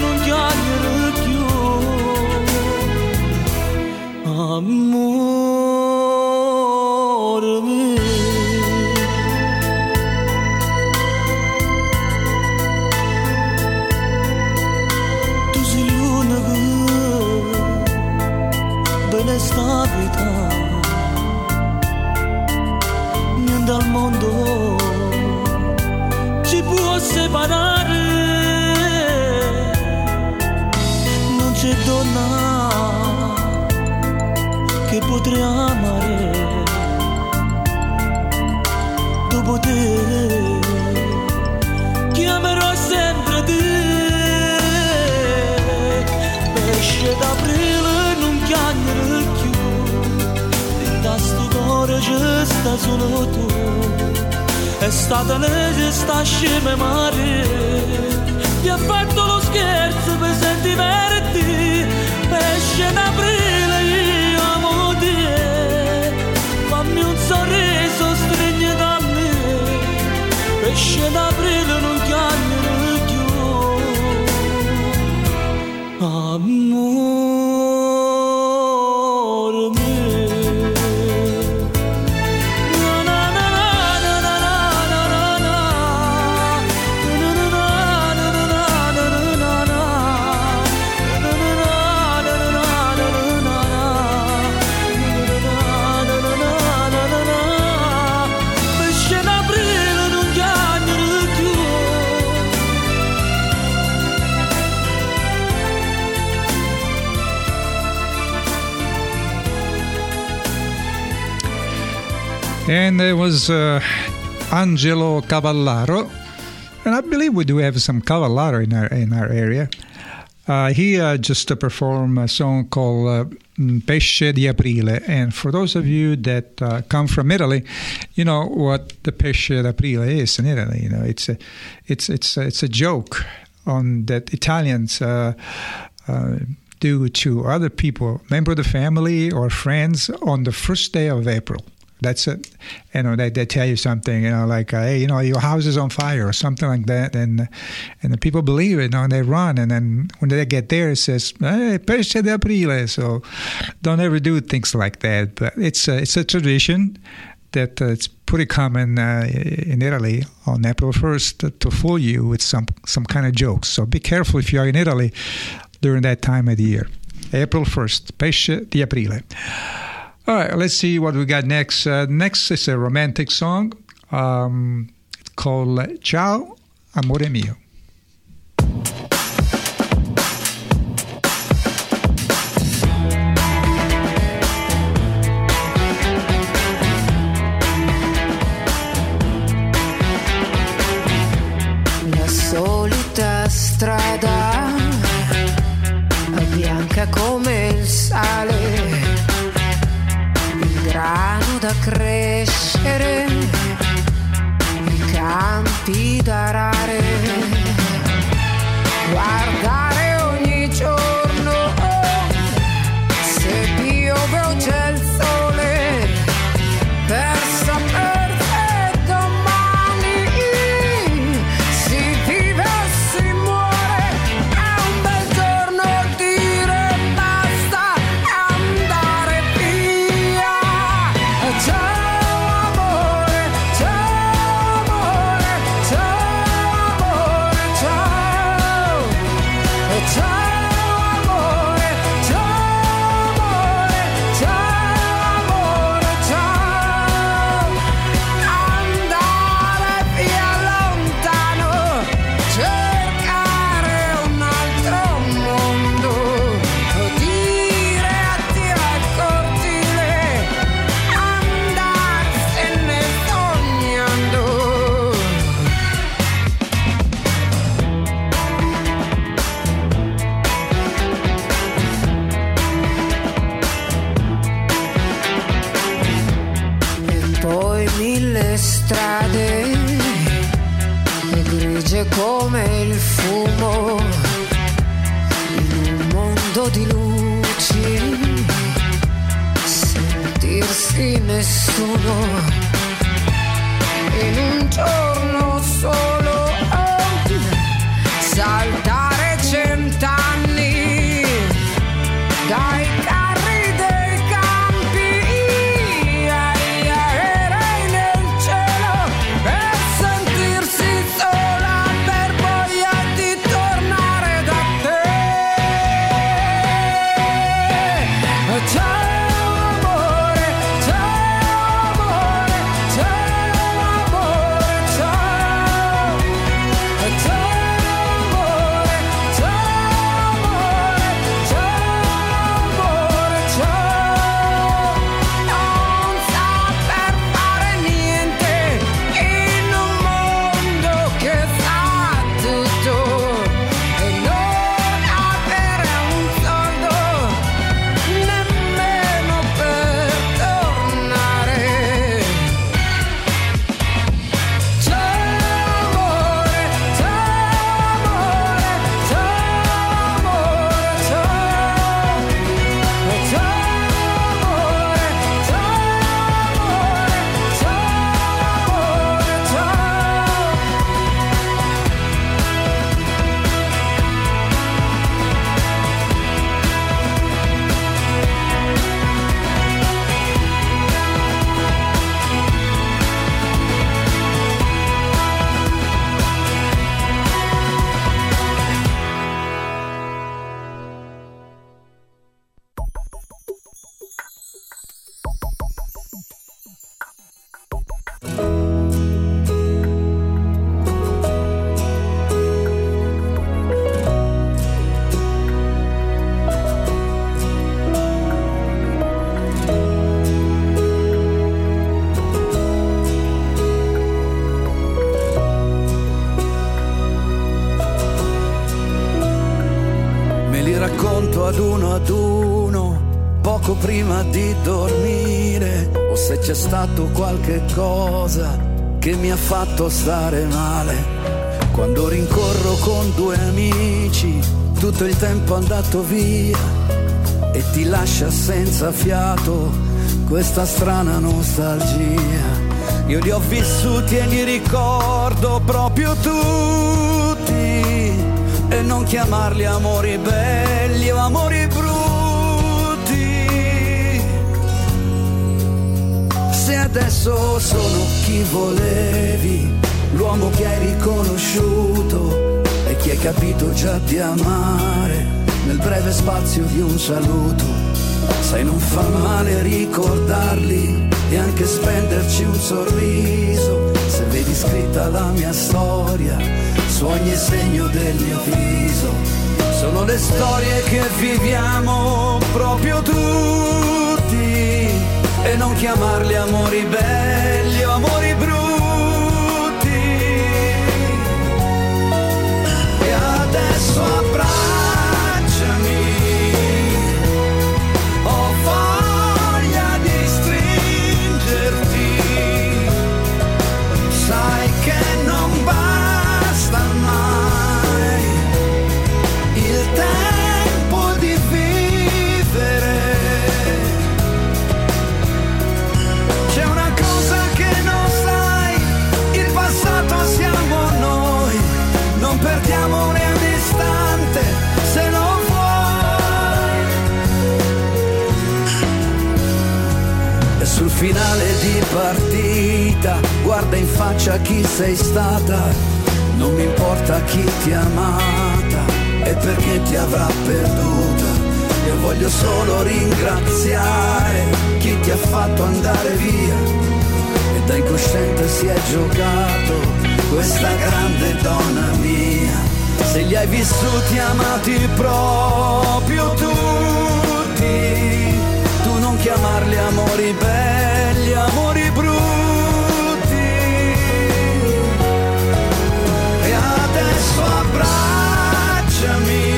[113.28, 113.82] was uh,
[114.54, 116.10] Angelo Cavallaro,
[116.86, 119.68] and I believe we do have some Cavallaro in our in our area.
[120.48, 123.26] Uh, he uh, just uh, performed a song called uh,
[123.86, 127.66] Pesce di Aprile, and for those of you that uh, come from Italy,
[128.16, 130.80] you know what the Pesce d'Aprile is in Italy.
[130.84, 131.38] You know, it's a
[131.88, 133.26] it's it's it's a joke
[133.66, 135.02] on that Italians.
[136.80, 141.28] Do to other people, member of the family or friends, on the first day of
[141.28, 141.66] April.
[142.02, 142.50] That's it.
[142.94, 145.40] You know, they, they tell you something, you know, like, uh, hey, you know, your
[145.40, 147.16] house is on fire or something like that.
[147.16, 147.50] And
[148.04, 149.58] and the people believe it, you know, and they run.
[149.58, 152.88] And then when they get there, it says, hey, Pesce di Aprile.
[152.88, 153.24] So
[153.82, 155.36] don't ever do things like that.
[155.36, 156.98] But it's a, it's a tradition
[157.54, 159.26] that uh, it's pretty common uh,
[159.66, 163.70] in Italy on April 1st to, to fool you with some, some kind of jokes.
[163.70, 165.14] So be careful if you are in Italy
[165.82, 166.88] during that time of the year.
[167.34, 169.24] April 1st, Pesce di Aprile.
[170.28, 171.88] All right, let's see what we got next.
[171.88, 173.72] Uh, next is a romantic song
[174.12, 174.90] um,
[175.38, 176.58] called Ciao,
[176.96, 177.56] Amore Mio.
[201.68, 203.26] Da crescere,
[204.90, 207.02] i campi da arare,
[209.12, 209.77] guardare
[282.18, 284.00] come il fumo
[285.56, 288.40] in un mondo di luci,
[289.64, 292.16] sentirsi nessuno
[294.20, 296.50] in un giorno solo,
[298.20, 298.77] saltare
[429.48, 431.06] fatto stare male.
[431.72, 434.42] Quando rincorro con due amici,
[434.78, 436.58] tutto il tempo andato via
[437.54, 439.72] e ti lascia senza fiato
[440.28, 442.66] questa strana nostalgia.
[443.08, 451.18] Io li ho vissuti e li ricordo proprio tutti e non chiamarli amori belli o
[451.20, 451.97] amori brutti.
[456.88, 459.70] Adesso sono chi volevi,
[460.14, 465.26] l'uomo che hai riconosciuto e chi hai capito già di amare
[465.66, 467.66] nel breve spazio di un saluto.
[468.40, 473.92] Sai, non fa male ricordarli e anche spenderci un sorriso.
[474.08, 476.38] Se vedi scritta la mia storia
[476.88, 479.12] su ogni segno del mio viso.
[479.78, 484.77] Sono le storie che viviamo proprio tutti
[485.50, 488.17] e non chiamarli amori belli o amori
[533.60, 535.74] guarda in faccia chi sei stata,
[536.36, 538.86] non mi importa chi ti ha amata
[539.24, 541.26] e perché ti avrà perduta.
[541.88, 544.44] Io voglio solo ringraziare
[544.78, 546.56] chi ti ha fatto andare via
[547.56, 549.74] e da incosciente si è giocato
[550.30, 552.62] questa grande donna mia.
[553.12, 557.66] Se li hai vissuti amati proprio tutti,
[558.84, 561.87] tu non chiamarli amori belli, amori
[567.78, 569.57] adesso abbracciami.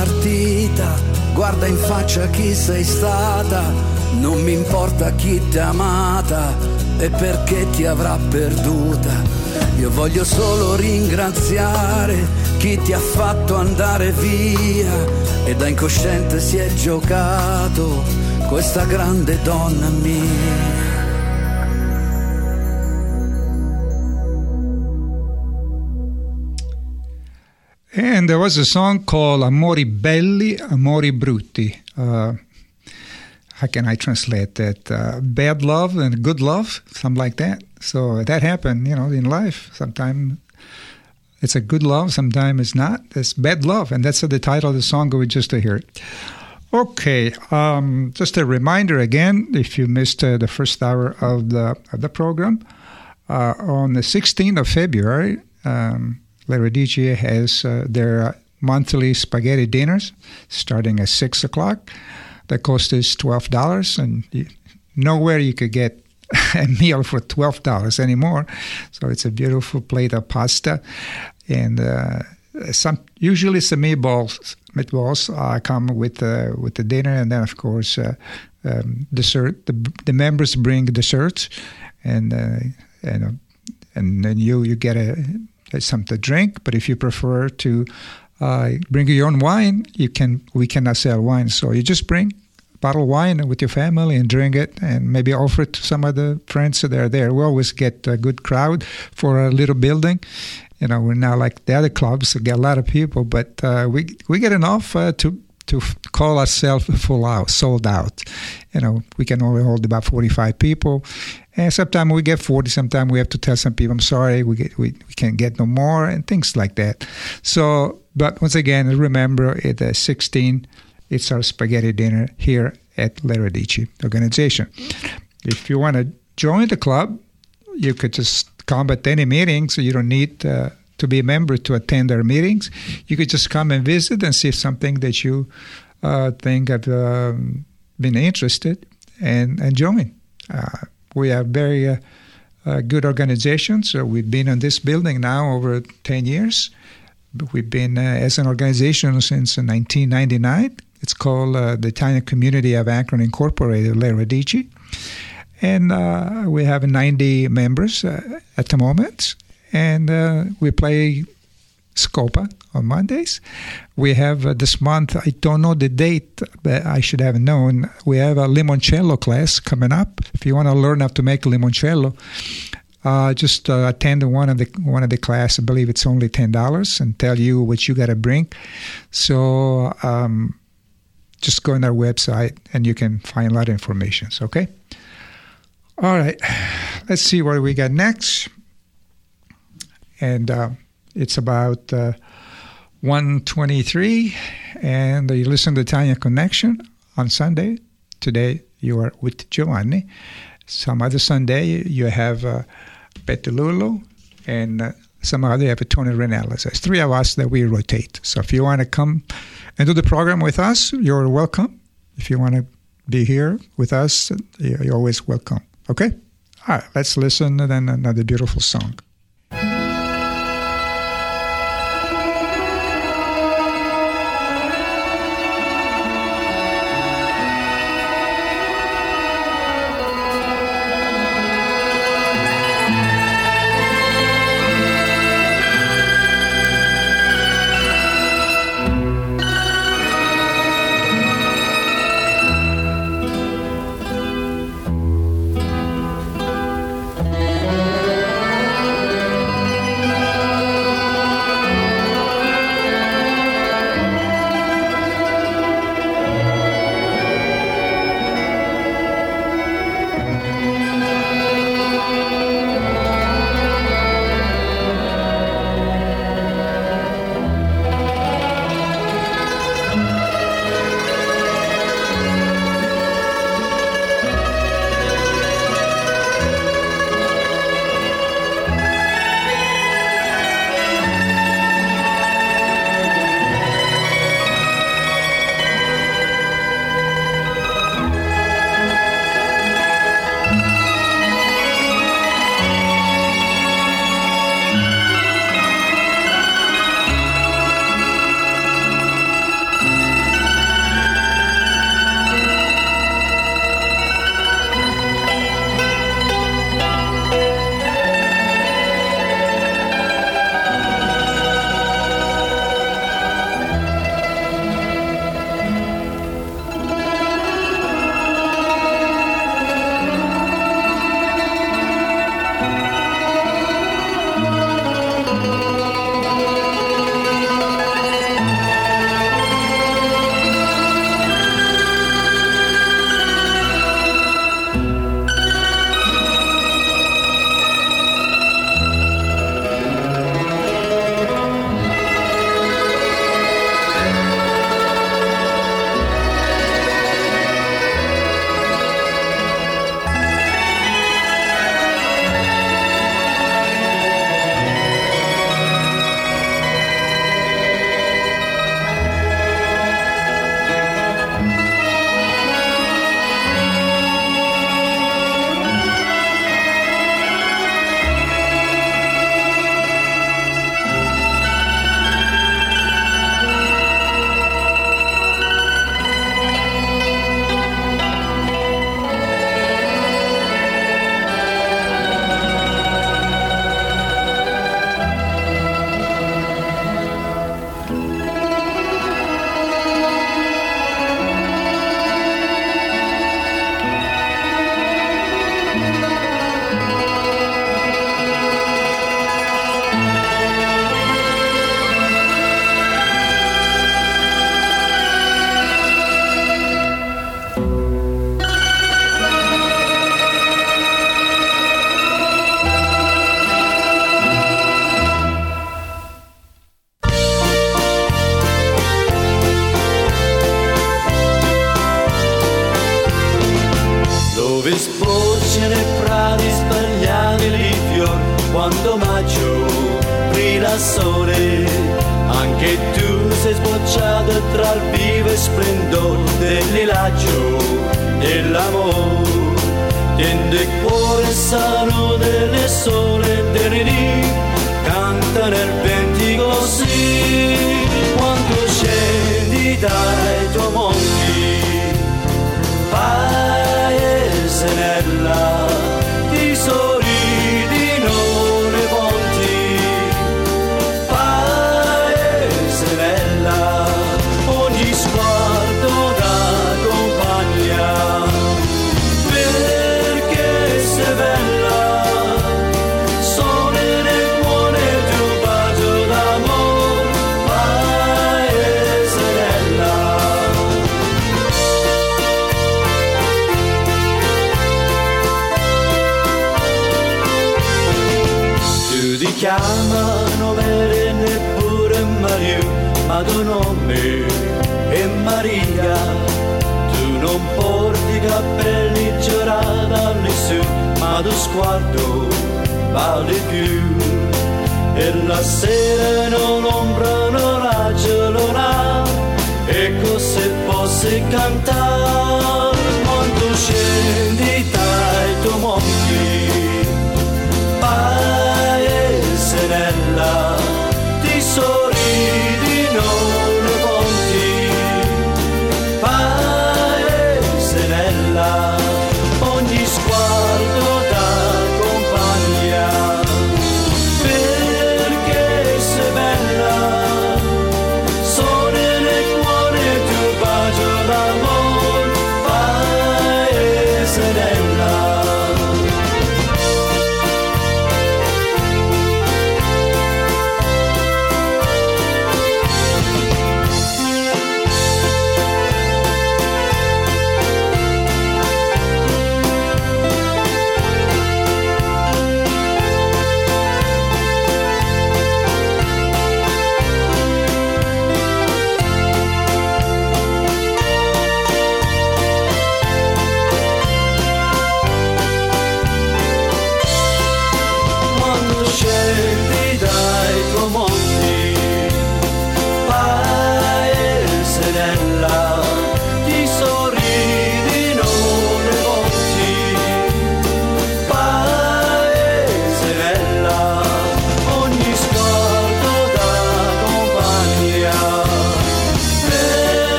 [0.00, 0.94] Partita,
[1.34, 3.70] guarda in faccia chi sei stata,
[4.18, 6.56] non mi importa chi ti ha amata
[6.96, 9.12] e perché ti avrà perduta.
[9.78, 12.16] Io voglio solo ringraziare
[12.56, 15.04] chi ti ha fatto andare via
[15.44, 18.02] e da incosciente si è giocato
[18.48, 20.79] questa grande donna mia.
[27.92, 31.76] And there was a song called Amori Belli, Amori Brutti.
[31.96, 32.34] Uh,
[33.54, 34.90] how can I translate that?
[34.90, 37.62] Uh, bad love and good love, something like that.
[37.80, 39.70] So that happened, you know, in life.
[39.74, 40.38] Sometimes
[41.42, 43.00] it's a good love, sometimes it's not.
[43.16, 45.84] It's bad love, and that's the title of the song we just heard.
[46.72, 51.76] Okay, um, just a reminder again, if you missed uh, the first hour of the
[51.92, 52.64] of the program,
[53.28, 56.20] uh, on the 16th of February, um,
[56.58, 60.12] Radici has uh, their monthly spaghetti dinners
[60.48, 61.90] starting at six o'clock.
[62.48, 64.46] The cost is twelve dollars, and you,
[64.96, 66.04] nowhere you could get
[66.54, 68.46] a meal for twelve dollars anymore.
[68.90, 70.82] So it's a beautiful plate of pasta,
[71.48, 72.20] and uh,
[72.72, 74.56] some usually some meatballs.
[74.74, 78.14] Meatballs uh, come with uh, with the dinner, and then of course uh,
[78.64, 79.66] um, dessert.
[79.66, 81.48] The, the members bring desserts,
[82.04, 82.58] and uh,
[83.02, 83.38] and
[83.94, 85.16] and then you you get a
[85.78, 86.64] something to drink.
[86.64, 87.86] But if you prefer to
[88.40, 90.40] uh, bring your own wine, you can.
[90.54, 92.32] We cannot sell wine, so you just bring
[92.80, 96.04] bottle of wine with your family and drink it, and maybe offer it to some
[96.04, 97.32] of the friends that are there.
[97.32, 100.20] We always get a good crowd for a little building.
[100.78, 103.62] You know, we're not like the other clubs that get a lot of people, but
[103.62, 105.80] uh, we we get enough uh, to to
[106.12, 108.22] call ourselves full out, sold out.
[108.72, 111.04] You know, we can only hold about 45 people.
[111.60, 114.56] And sometimes we get 40, sometimes we have to tell some people, I'm sorry, we,
[114.56, 117.06] get, we, we can't get no more, and things like that.
[117.42, 120.66] So, but once again, remember at uh, 16,
[121.10, 124.70] it's our spaghetti dinner here at Le Radici organization.
[125.44, 127.20] If you want to join the club,
[127.74, 131.22] you could just come at any meeting, so you don't need uh, to be a
[131.22, 132.70] member to attend our meetings.
[133.06, 135.46] You could just come and visit and see something that you
[136.02, 137.66] uh, think have um,
[137.98, 138.86] been interested
[139.20, 140.14] and, and join.
[140.48, 141.96] Uh, we are very uh,
[142.66, 143.82] uh, good organization.
[143.82, 146.70] So we've been in this building now over 10 years.
[147.52, 150.76] We've been uh, as an organization since 1999.
[151.00, 154.68] It's called uh, the Italian Community of Akron Incorporated, Le Radici.
[155.62, 159.36] And uh, we have 90 members uh, at the moment.
[159.72, 161.24] And we play
[162.06, 163.40] Scopa on Mondays.
[163.96, 167.90] We have uh, this month, I don't know the date, but I should have known.
[168.04, 170.20] We have a limoncello class coming up.
[170.34, 172.16] If you want to learn how to make limoncello,
[173.04, 175.58] uh, just uh, attend one of the one of the class.
[175.58, 178.52] I believe it's only ten dollars, and tell you what you got to bring.
[179.10, 180.58] So um,
[181.40, 184.28] just go on our website, and you can find a lot of information.
[184.42, 184.68] Okay.
[186.02, 186.40] All right,
[187.10, 188.48] let's see what we got next,
[190.18, 190.70] and uh,
[191.14, 192.12] it's about uh,
[193.00, 194.34] 123,
[194.82, 196.80] and you listen to Italian Connection
[197.16, 197.78] on Sunday.
[198.20, 200.06] Today you are with Giovanni.
[200.66, 202.62] Some other Sunday you have uh,
[203.26, 204.02] Pettilullo,
[204.46, 204.92] and uh,
[205.22, 206.62] some other have Tony Renella.
[206.62, 208.20] There's three of us that we rotate.
[208.22, 209.22] So if you want to come
[209.78, 211.80] and do the program with us, you're welcome.
[212.16, 212.66] If you want to
[213.08, 215.60] be here with us, you're always welcome.
[215.88, 216.12] Okay?
[216.68, 218.98] All right, let's listen to then another beautiful song.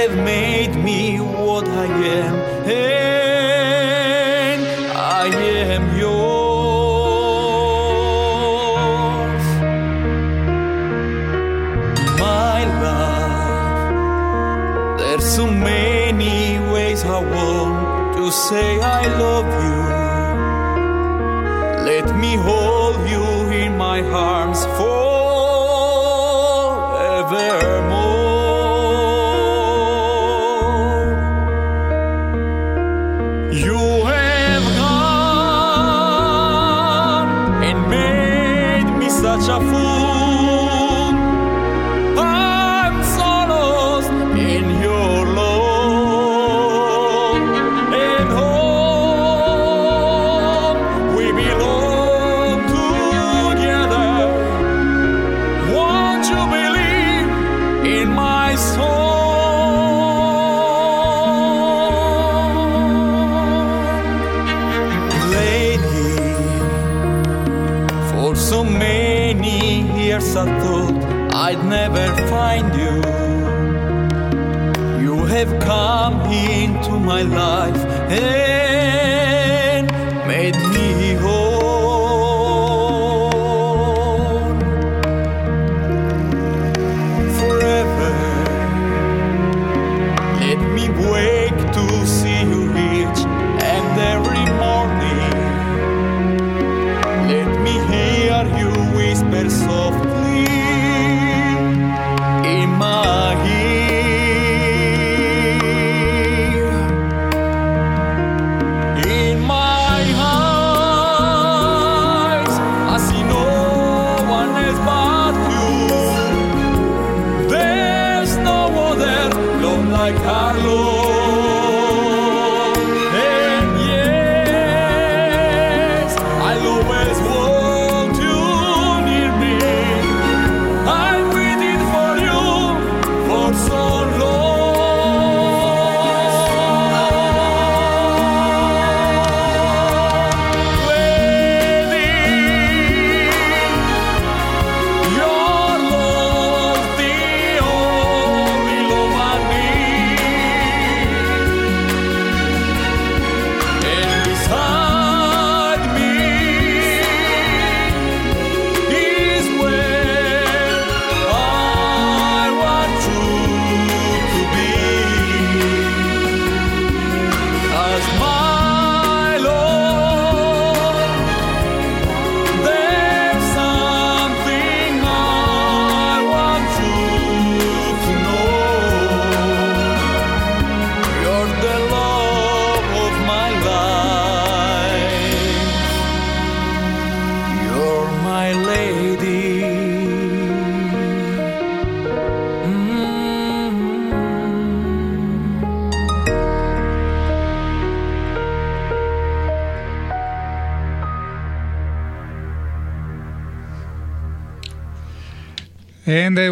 [0.00, 1.84] have made me what I
[2.20, 2.34] am,
[2.66, 3.00] and
[4.96, 5.26] I
[5.72, 6.24] am yours.
[12.18, 13.82] My love,
[15.00, 19.80] there's so many ways I want to say I love you.
[21.90, 24.99] Let me hold you in my arms for
[77.10, 78.08] my life.
[78.08, 78.49] Hey.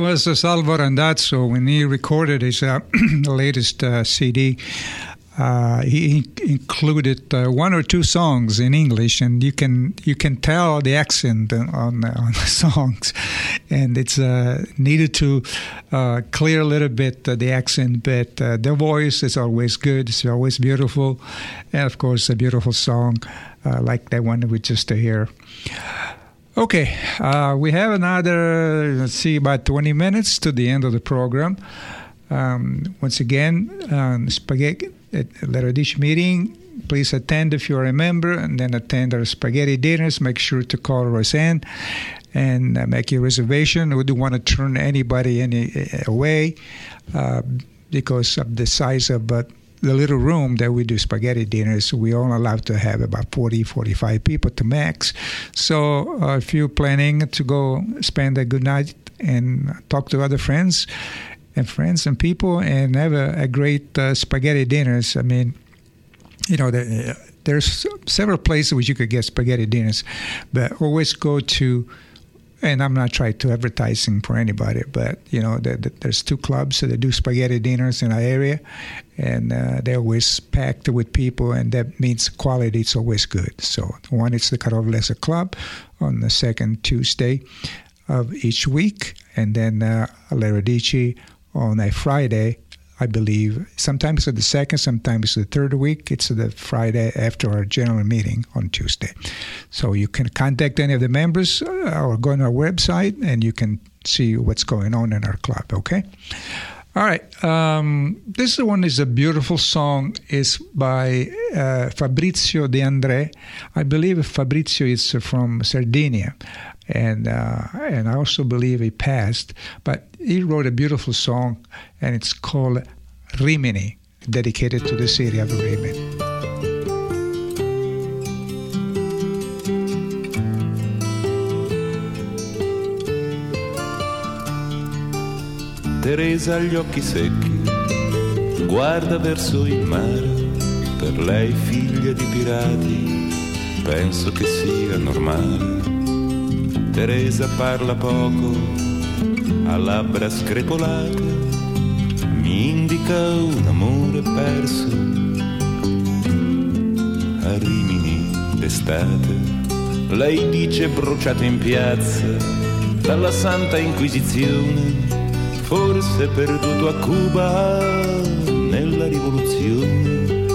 [0.09, 0.79] Was uh, Salvo
[1.47, 2.81] when he recorded his uh,
[3.27, 4.57] latest uh, CD.
[5.37, 10.37] Uh, he included uh, one or two songs in English, and you can you can
[10.37, 11.69] tell the accent on
[12.25, 13.13] on the songs,
[13.69, 15.43] and it's uh, needed to
[15.93, 20.09] uh, clear a little bit uh, the accent, but uh, the voice is always good.
[20.09, 21.21] It's always beautiful,
[21.73, 23.19] and of course a beautiful song
[23.83, 25.29] like that one we just hear.
[26.59, 30.99] Okay, uh, we have another, let's see, about 20 minutes to the end of the
[30.99, 31.57] program.
[32.31, 36.59] Um, once again, um, spaghetti at La Radici meeting.
[36.89, 40.21] Please attend if you're a member, and then attend our spaghetti dinners.
[40.21, 41.63] Make sure to call Roseanne
[42.35, 43.97] and uh, make your reservation.
[43.97, 46.57] We don't want to turn anybody any uh, away
[47.15, 47.43] uh,
[47.93, 49.45] because of the size of uh,
[49.81, 53.63] the little room that we do spaghetti dinners, we only allowed to have about 40,
[53.63, 55.13] 45 people to max.
[55.55, 60.39] So uh, if you're planning to go spend a good night and talk to other
[60.39, 60.87] friends
[61.57, 65.55] and friends and people and have a, a great uh, spaghetti dinners, I mean,
[66.49, 70.05] you know, the, there's several places which you could get spaghetti dinners,
[70.53, 71.89] but always go to
[72.61, 76.37] and I'm not trying to advertising for anybody, but you know, the, the, there's two
[76.37, 78.61] clubs that do spaghetti dinners in our area,
[79.19, 82.81] and uh, they're always packed with people, and that means quality.
[82.81, 83.61] It's always good.
[83.61, 85.57] So one is the Carovillese Club
[86.01, 87.43] on the second Tuesday
[88.09, 91.17] of each week, and then uh, La Radici
[91.55, 92.59] on a Friday
[93.01, 93.67] I believe.
[93.77, 96.11] Sometimes it's the second, sometimes it's the third week.
[96.11, 99.13] It's the Friday after our general meeting on Tuesday.
[99.71, 103.45] So you can contact any of the members uh, or go on our website and
[103.45, 106.03] you can see what's going on in our club, okay?
[106.99, 107.45] All right.
[107.45, 110.17] Um, this one is a beautiful song.
[110.29, 113.31] is by uh, Fabrizio De André.
[113.77, 116.35] I believe Fabrizio is from Sardinia,
[116.89, 119.55] and uh, and I also believe he passed.
[119.85, 121.65] But he wrote a beautiful song,
[122.01, 122.83] and it's called
[123.39, 123.97] Rimini,
[124.29, 126.38] dedicated to the city of Rimini.
[136.09, 137.61] Teresa ha gli occhi secchi,
[138.65, 140.27] guarda verso il mare,
[140.99, 143.29] per lei figlia di pirati,
[143.83, 145.83] penso che sia normale.
[146.93, 148.57] Teresa parla poco,
[149.67, 151.23] ha labbra screpolate,
[152.41, 154.87] mi indica un amore perso.
[157.47, 159.37] A Rimini d'estate,
[160.09, 162.35] lei dice bruciato in piazza
[163.03, 165.18] dalla Santa Inquisizione
[165.69, 167.79] forse perduto a Cuba
[168.51, 170.47] nella rivoluzione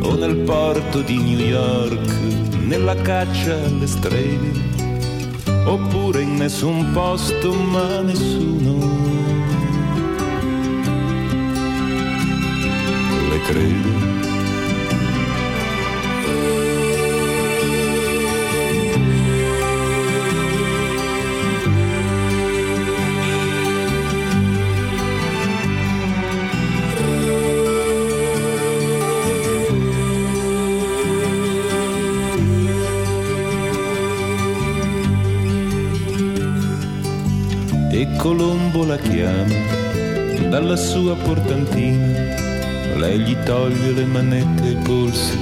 [0.00, 2.12] o nel porto di New York
[2.66, 4.50] nella caccia alle streghe
[5.64, 8.78] oppure in nessun posto ma nessuno.
[13.30, 14.07] Le crede
[39.08, 39.54] Chiama
[40.50, 42.34] dalla sua portantina,
[42.96, 45.36] lei gli toglie le manette ai polsi,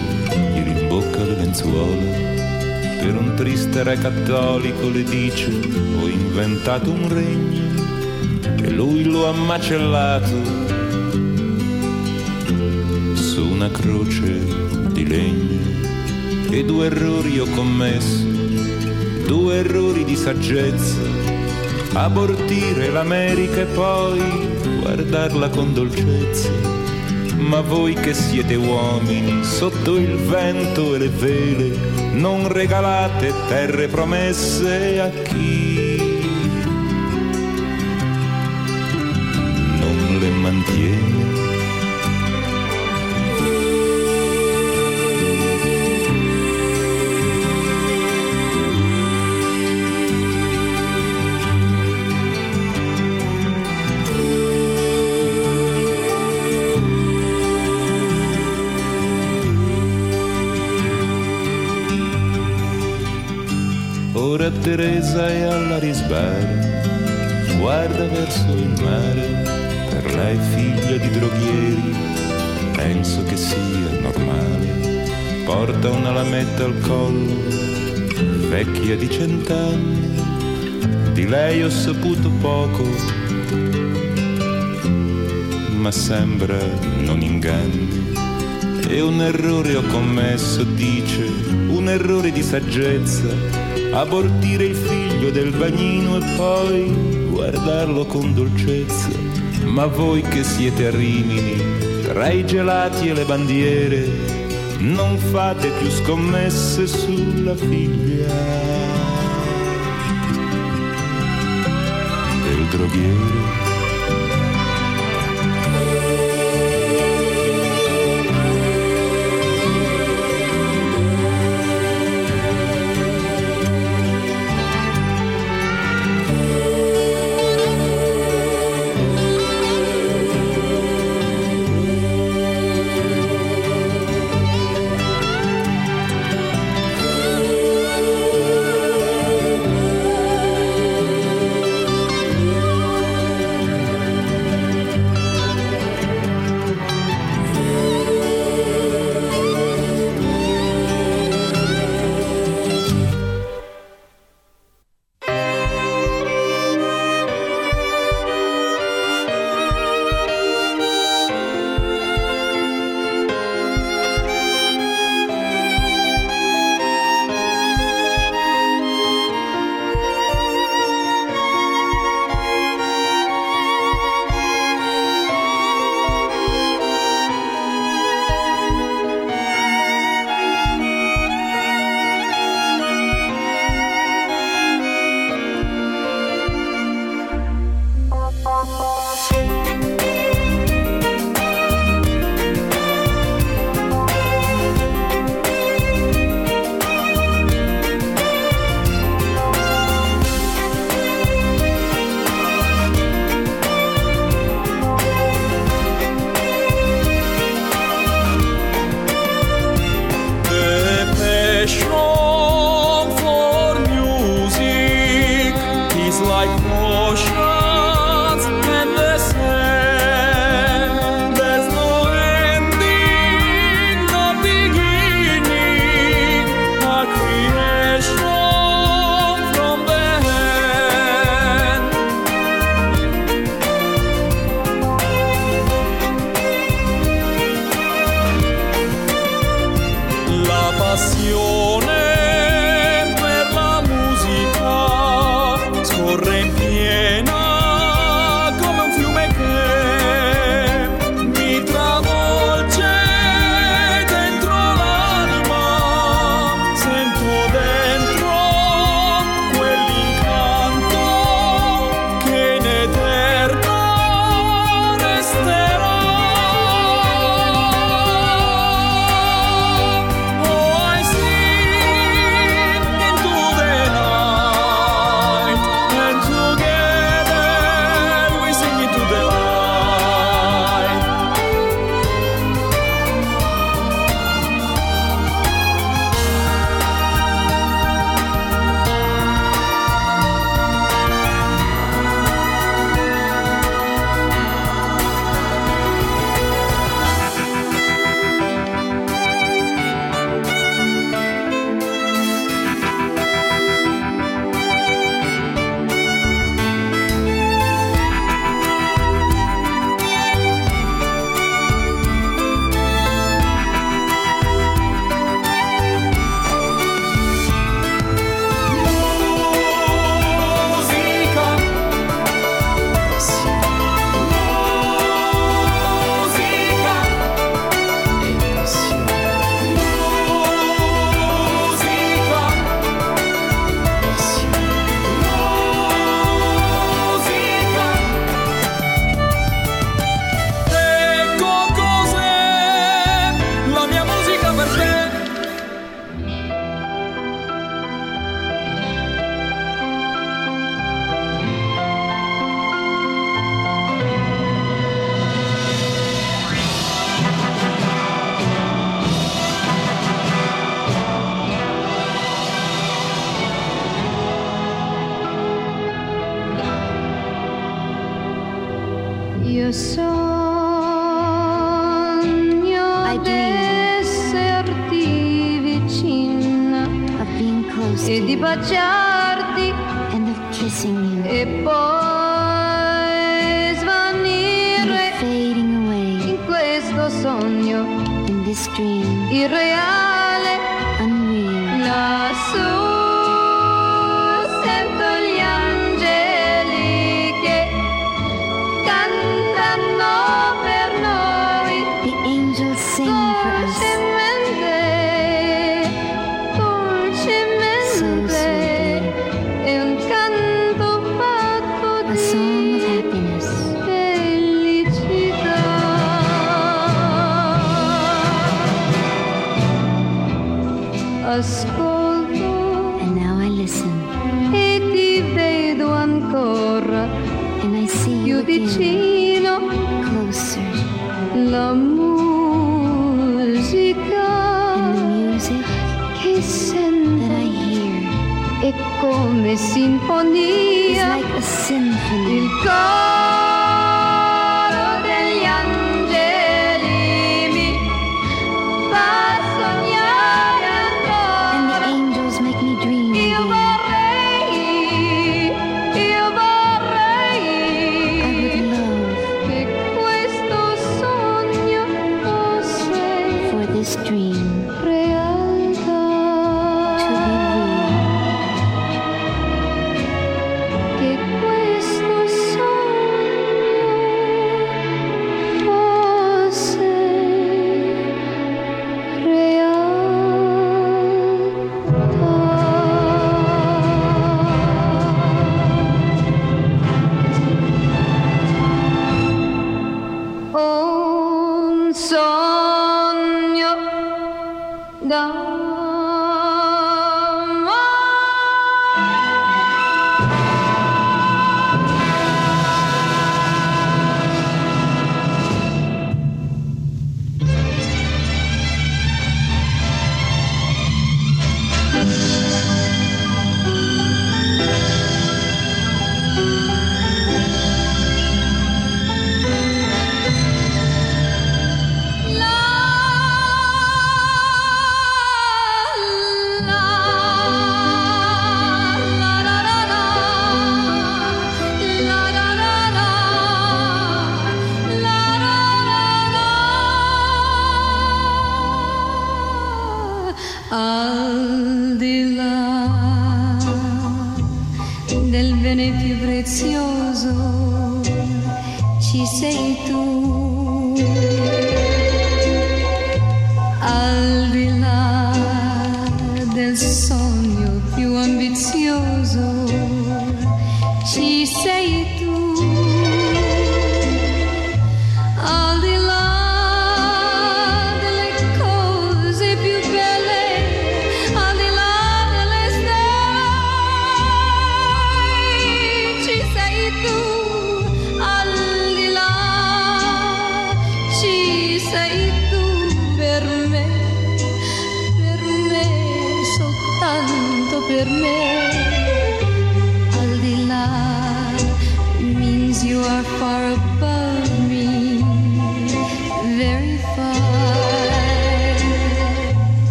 [0.55, 2.03] gli rimbocca le lenzuola.
[3.01, 5.51] Per un triste re cattolico le dice,
[6.01, 7.65] ho inventato un regno
[8.63, 10.65] e lui lo ha macellato
[13.15, 14.45] su una croce
[14.93, 15.75] di legno.
[16.51, 18.25] E due errori ho commesso,
[19.27, 21.36] due errori di saggezza
[22.05, 24.21] abortire l'America e poi
[24.81, 26.51] guardarla con dolcezza.
[27.39, 31.77] Ma voi che siete uomini, sotto il vento e le vele,
[32.13, 36.06] non regalate terre promesse a chi
[65.17, 66.75] chiusa e alla risbara
[67.59, 69.43] guarda verso il mare,
[69.89, 71.97] per lei figlia di droghieri,
[72.75, 75.05] penso che sia normale,
[75.45, 77.35] porta una lametta al collo,
[78.49, 80.23] vecchia di cent'anni,
[81.13, 82.85] di lei ho saputo poco,
[85.71, 86.59] ma sembra
[86.99, 88.15] non inganni.
[88.89, 91.25] E un errore ho commesso, dice,
[91.69, 93.66] un errore di saggezza
[94.01, 99.09] abortire il figlio del bagnino e poi guardarlo con dolcezza.
[99.65, 104.07] Ma voi che siete a Rimini, tra i gelati e le bandiere,
[104.79, 108.35] non fate più scommesse sulla figlia
[112.43, 113.76] del droghiere.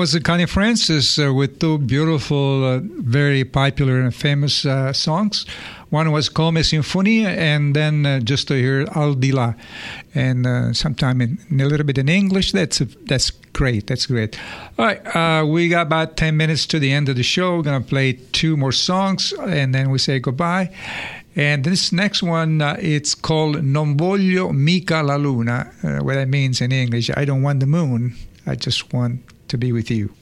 [0.00, 5.44] Was Connie Francis uh, with two beautiful, uh, very popular and famous uh, songs.
[5.90, 9.52] One was Come Sinfonia, and then uh, just to hear Al Di La,
[10.14, 12.52] and uh, sometime in, in a little bit in English.
[12.52, 13.88] That's that's great.
[13.88, 14.38] That's great.
[14.78, 17.56] All right, uh, we got about ten minutes to the end of the show.
[17.56, 20.74] We're gonna play two more songs, and then we say goodbye.
[21.36, 25.70] And this next one, uh, it's called Non voglio mica la luna.
[25.84, 28.16] Uh, what that means in English, I don't want the moon.
[28.46, 30.19] I just want to be with you.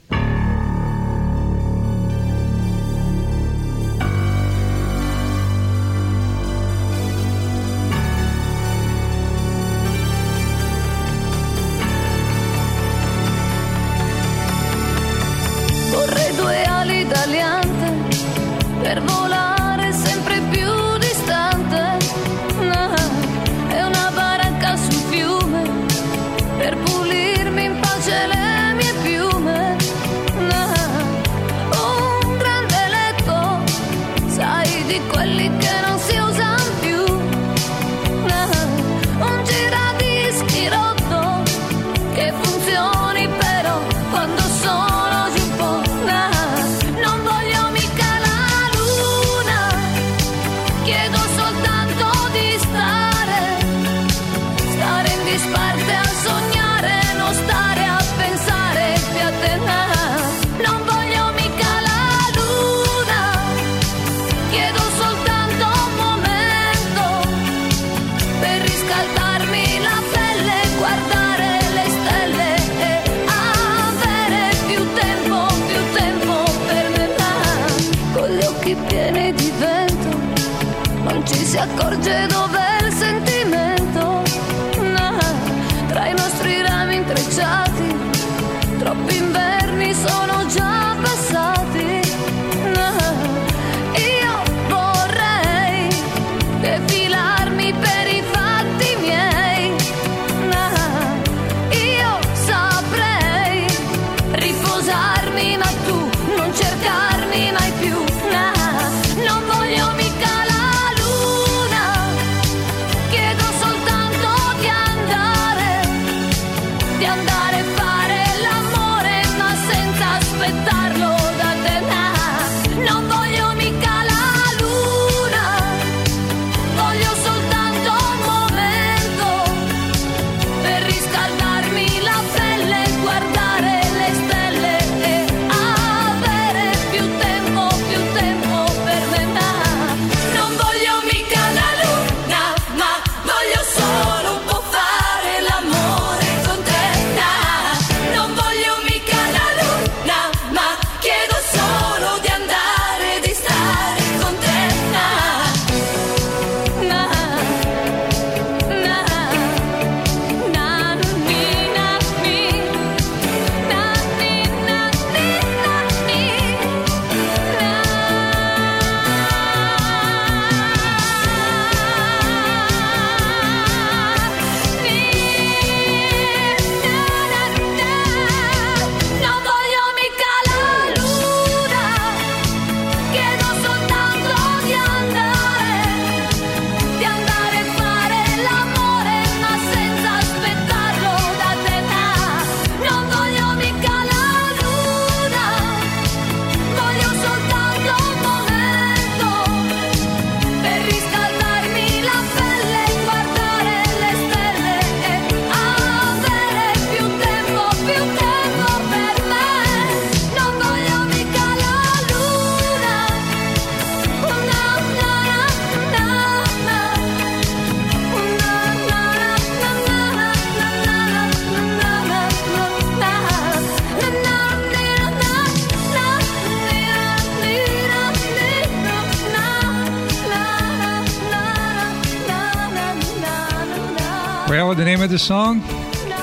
[235.18, 235.62] Song,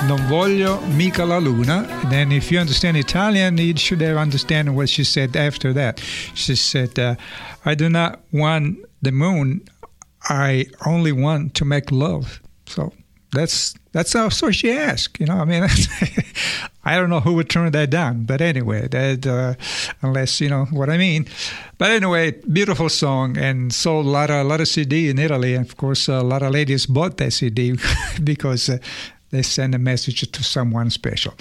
[0.07, 1.87] Non voglio mica la luna.
[2.01, 5.99] And then, if you understand Italian, you should have understand what she said after that.
[6.33, 7.15] She said, uh,
[7.65, 9.61] "I do not want the moon.
[10.29, 12.93] I only want to make love." So
[13.35, 15.19] that's that's how so she asked.
[15.19, 15.63] You know, I mean,
[16.83, 19.55] I don't know who would turn that down, but anyway, that uh,
[20.01, 21.27] unless you know what I mean.
[21.77, 25.55] But anyway, beautiful song and sold a lot of a lot of CD in Italy.
[25.55, 27.75] And of course, a lot of ladies bought that CD
[28.23, 28.77] because uh,
[29.31, 31.33] they send a message to someone special.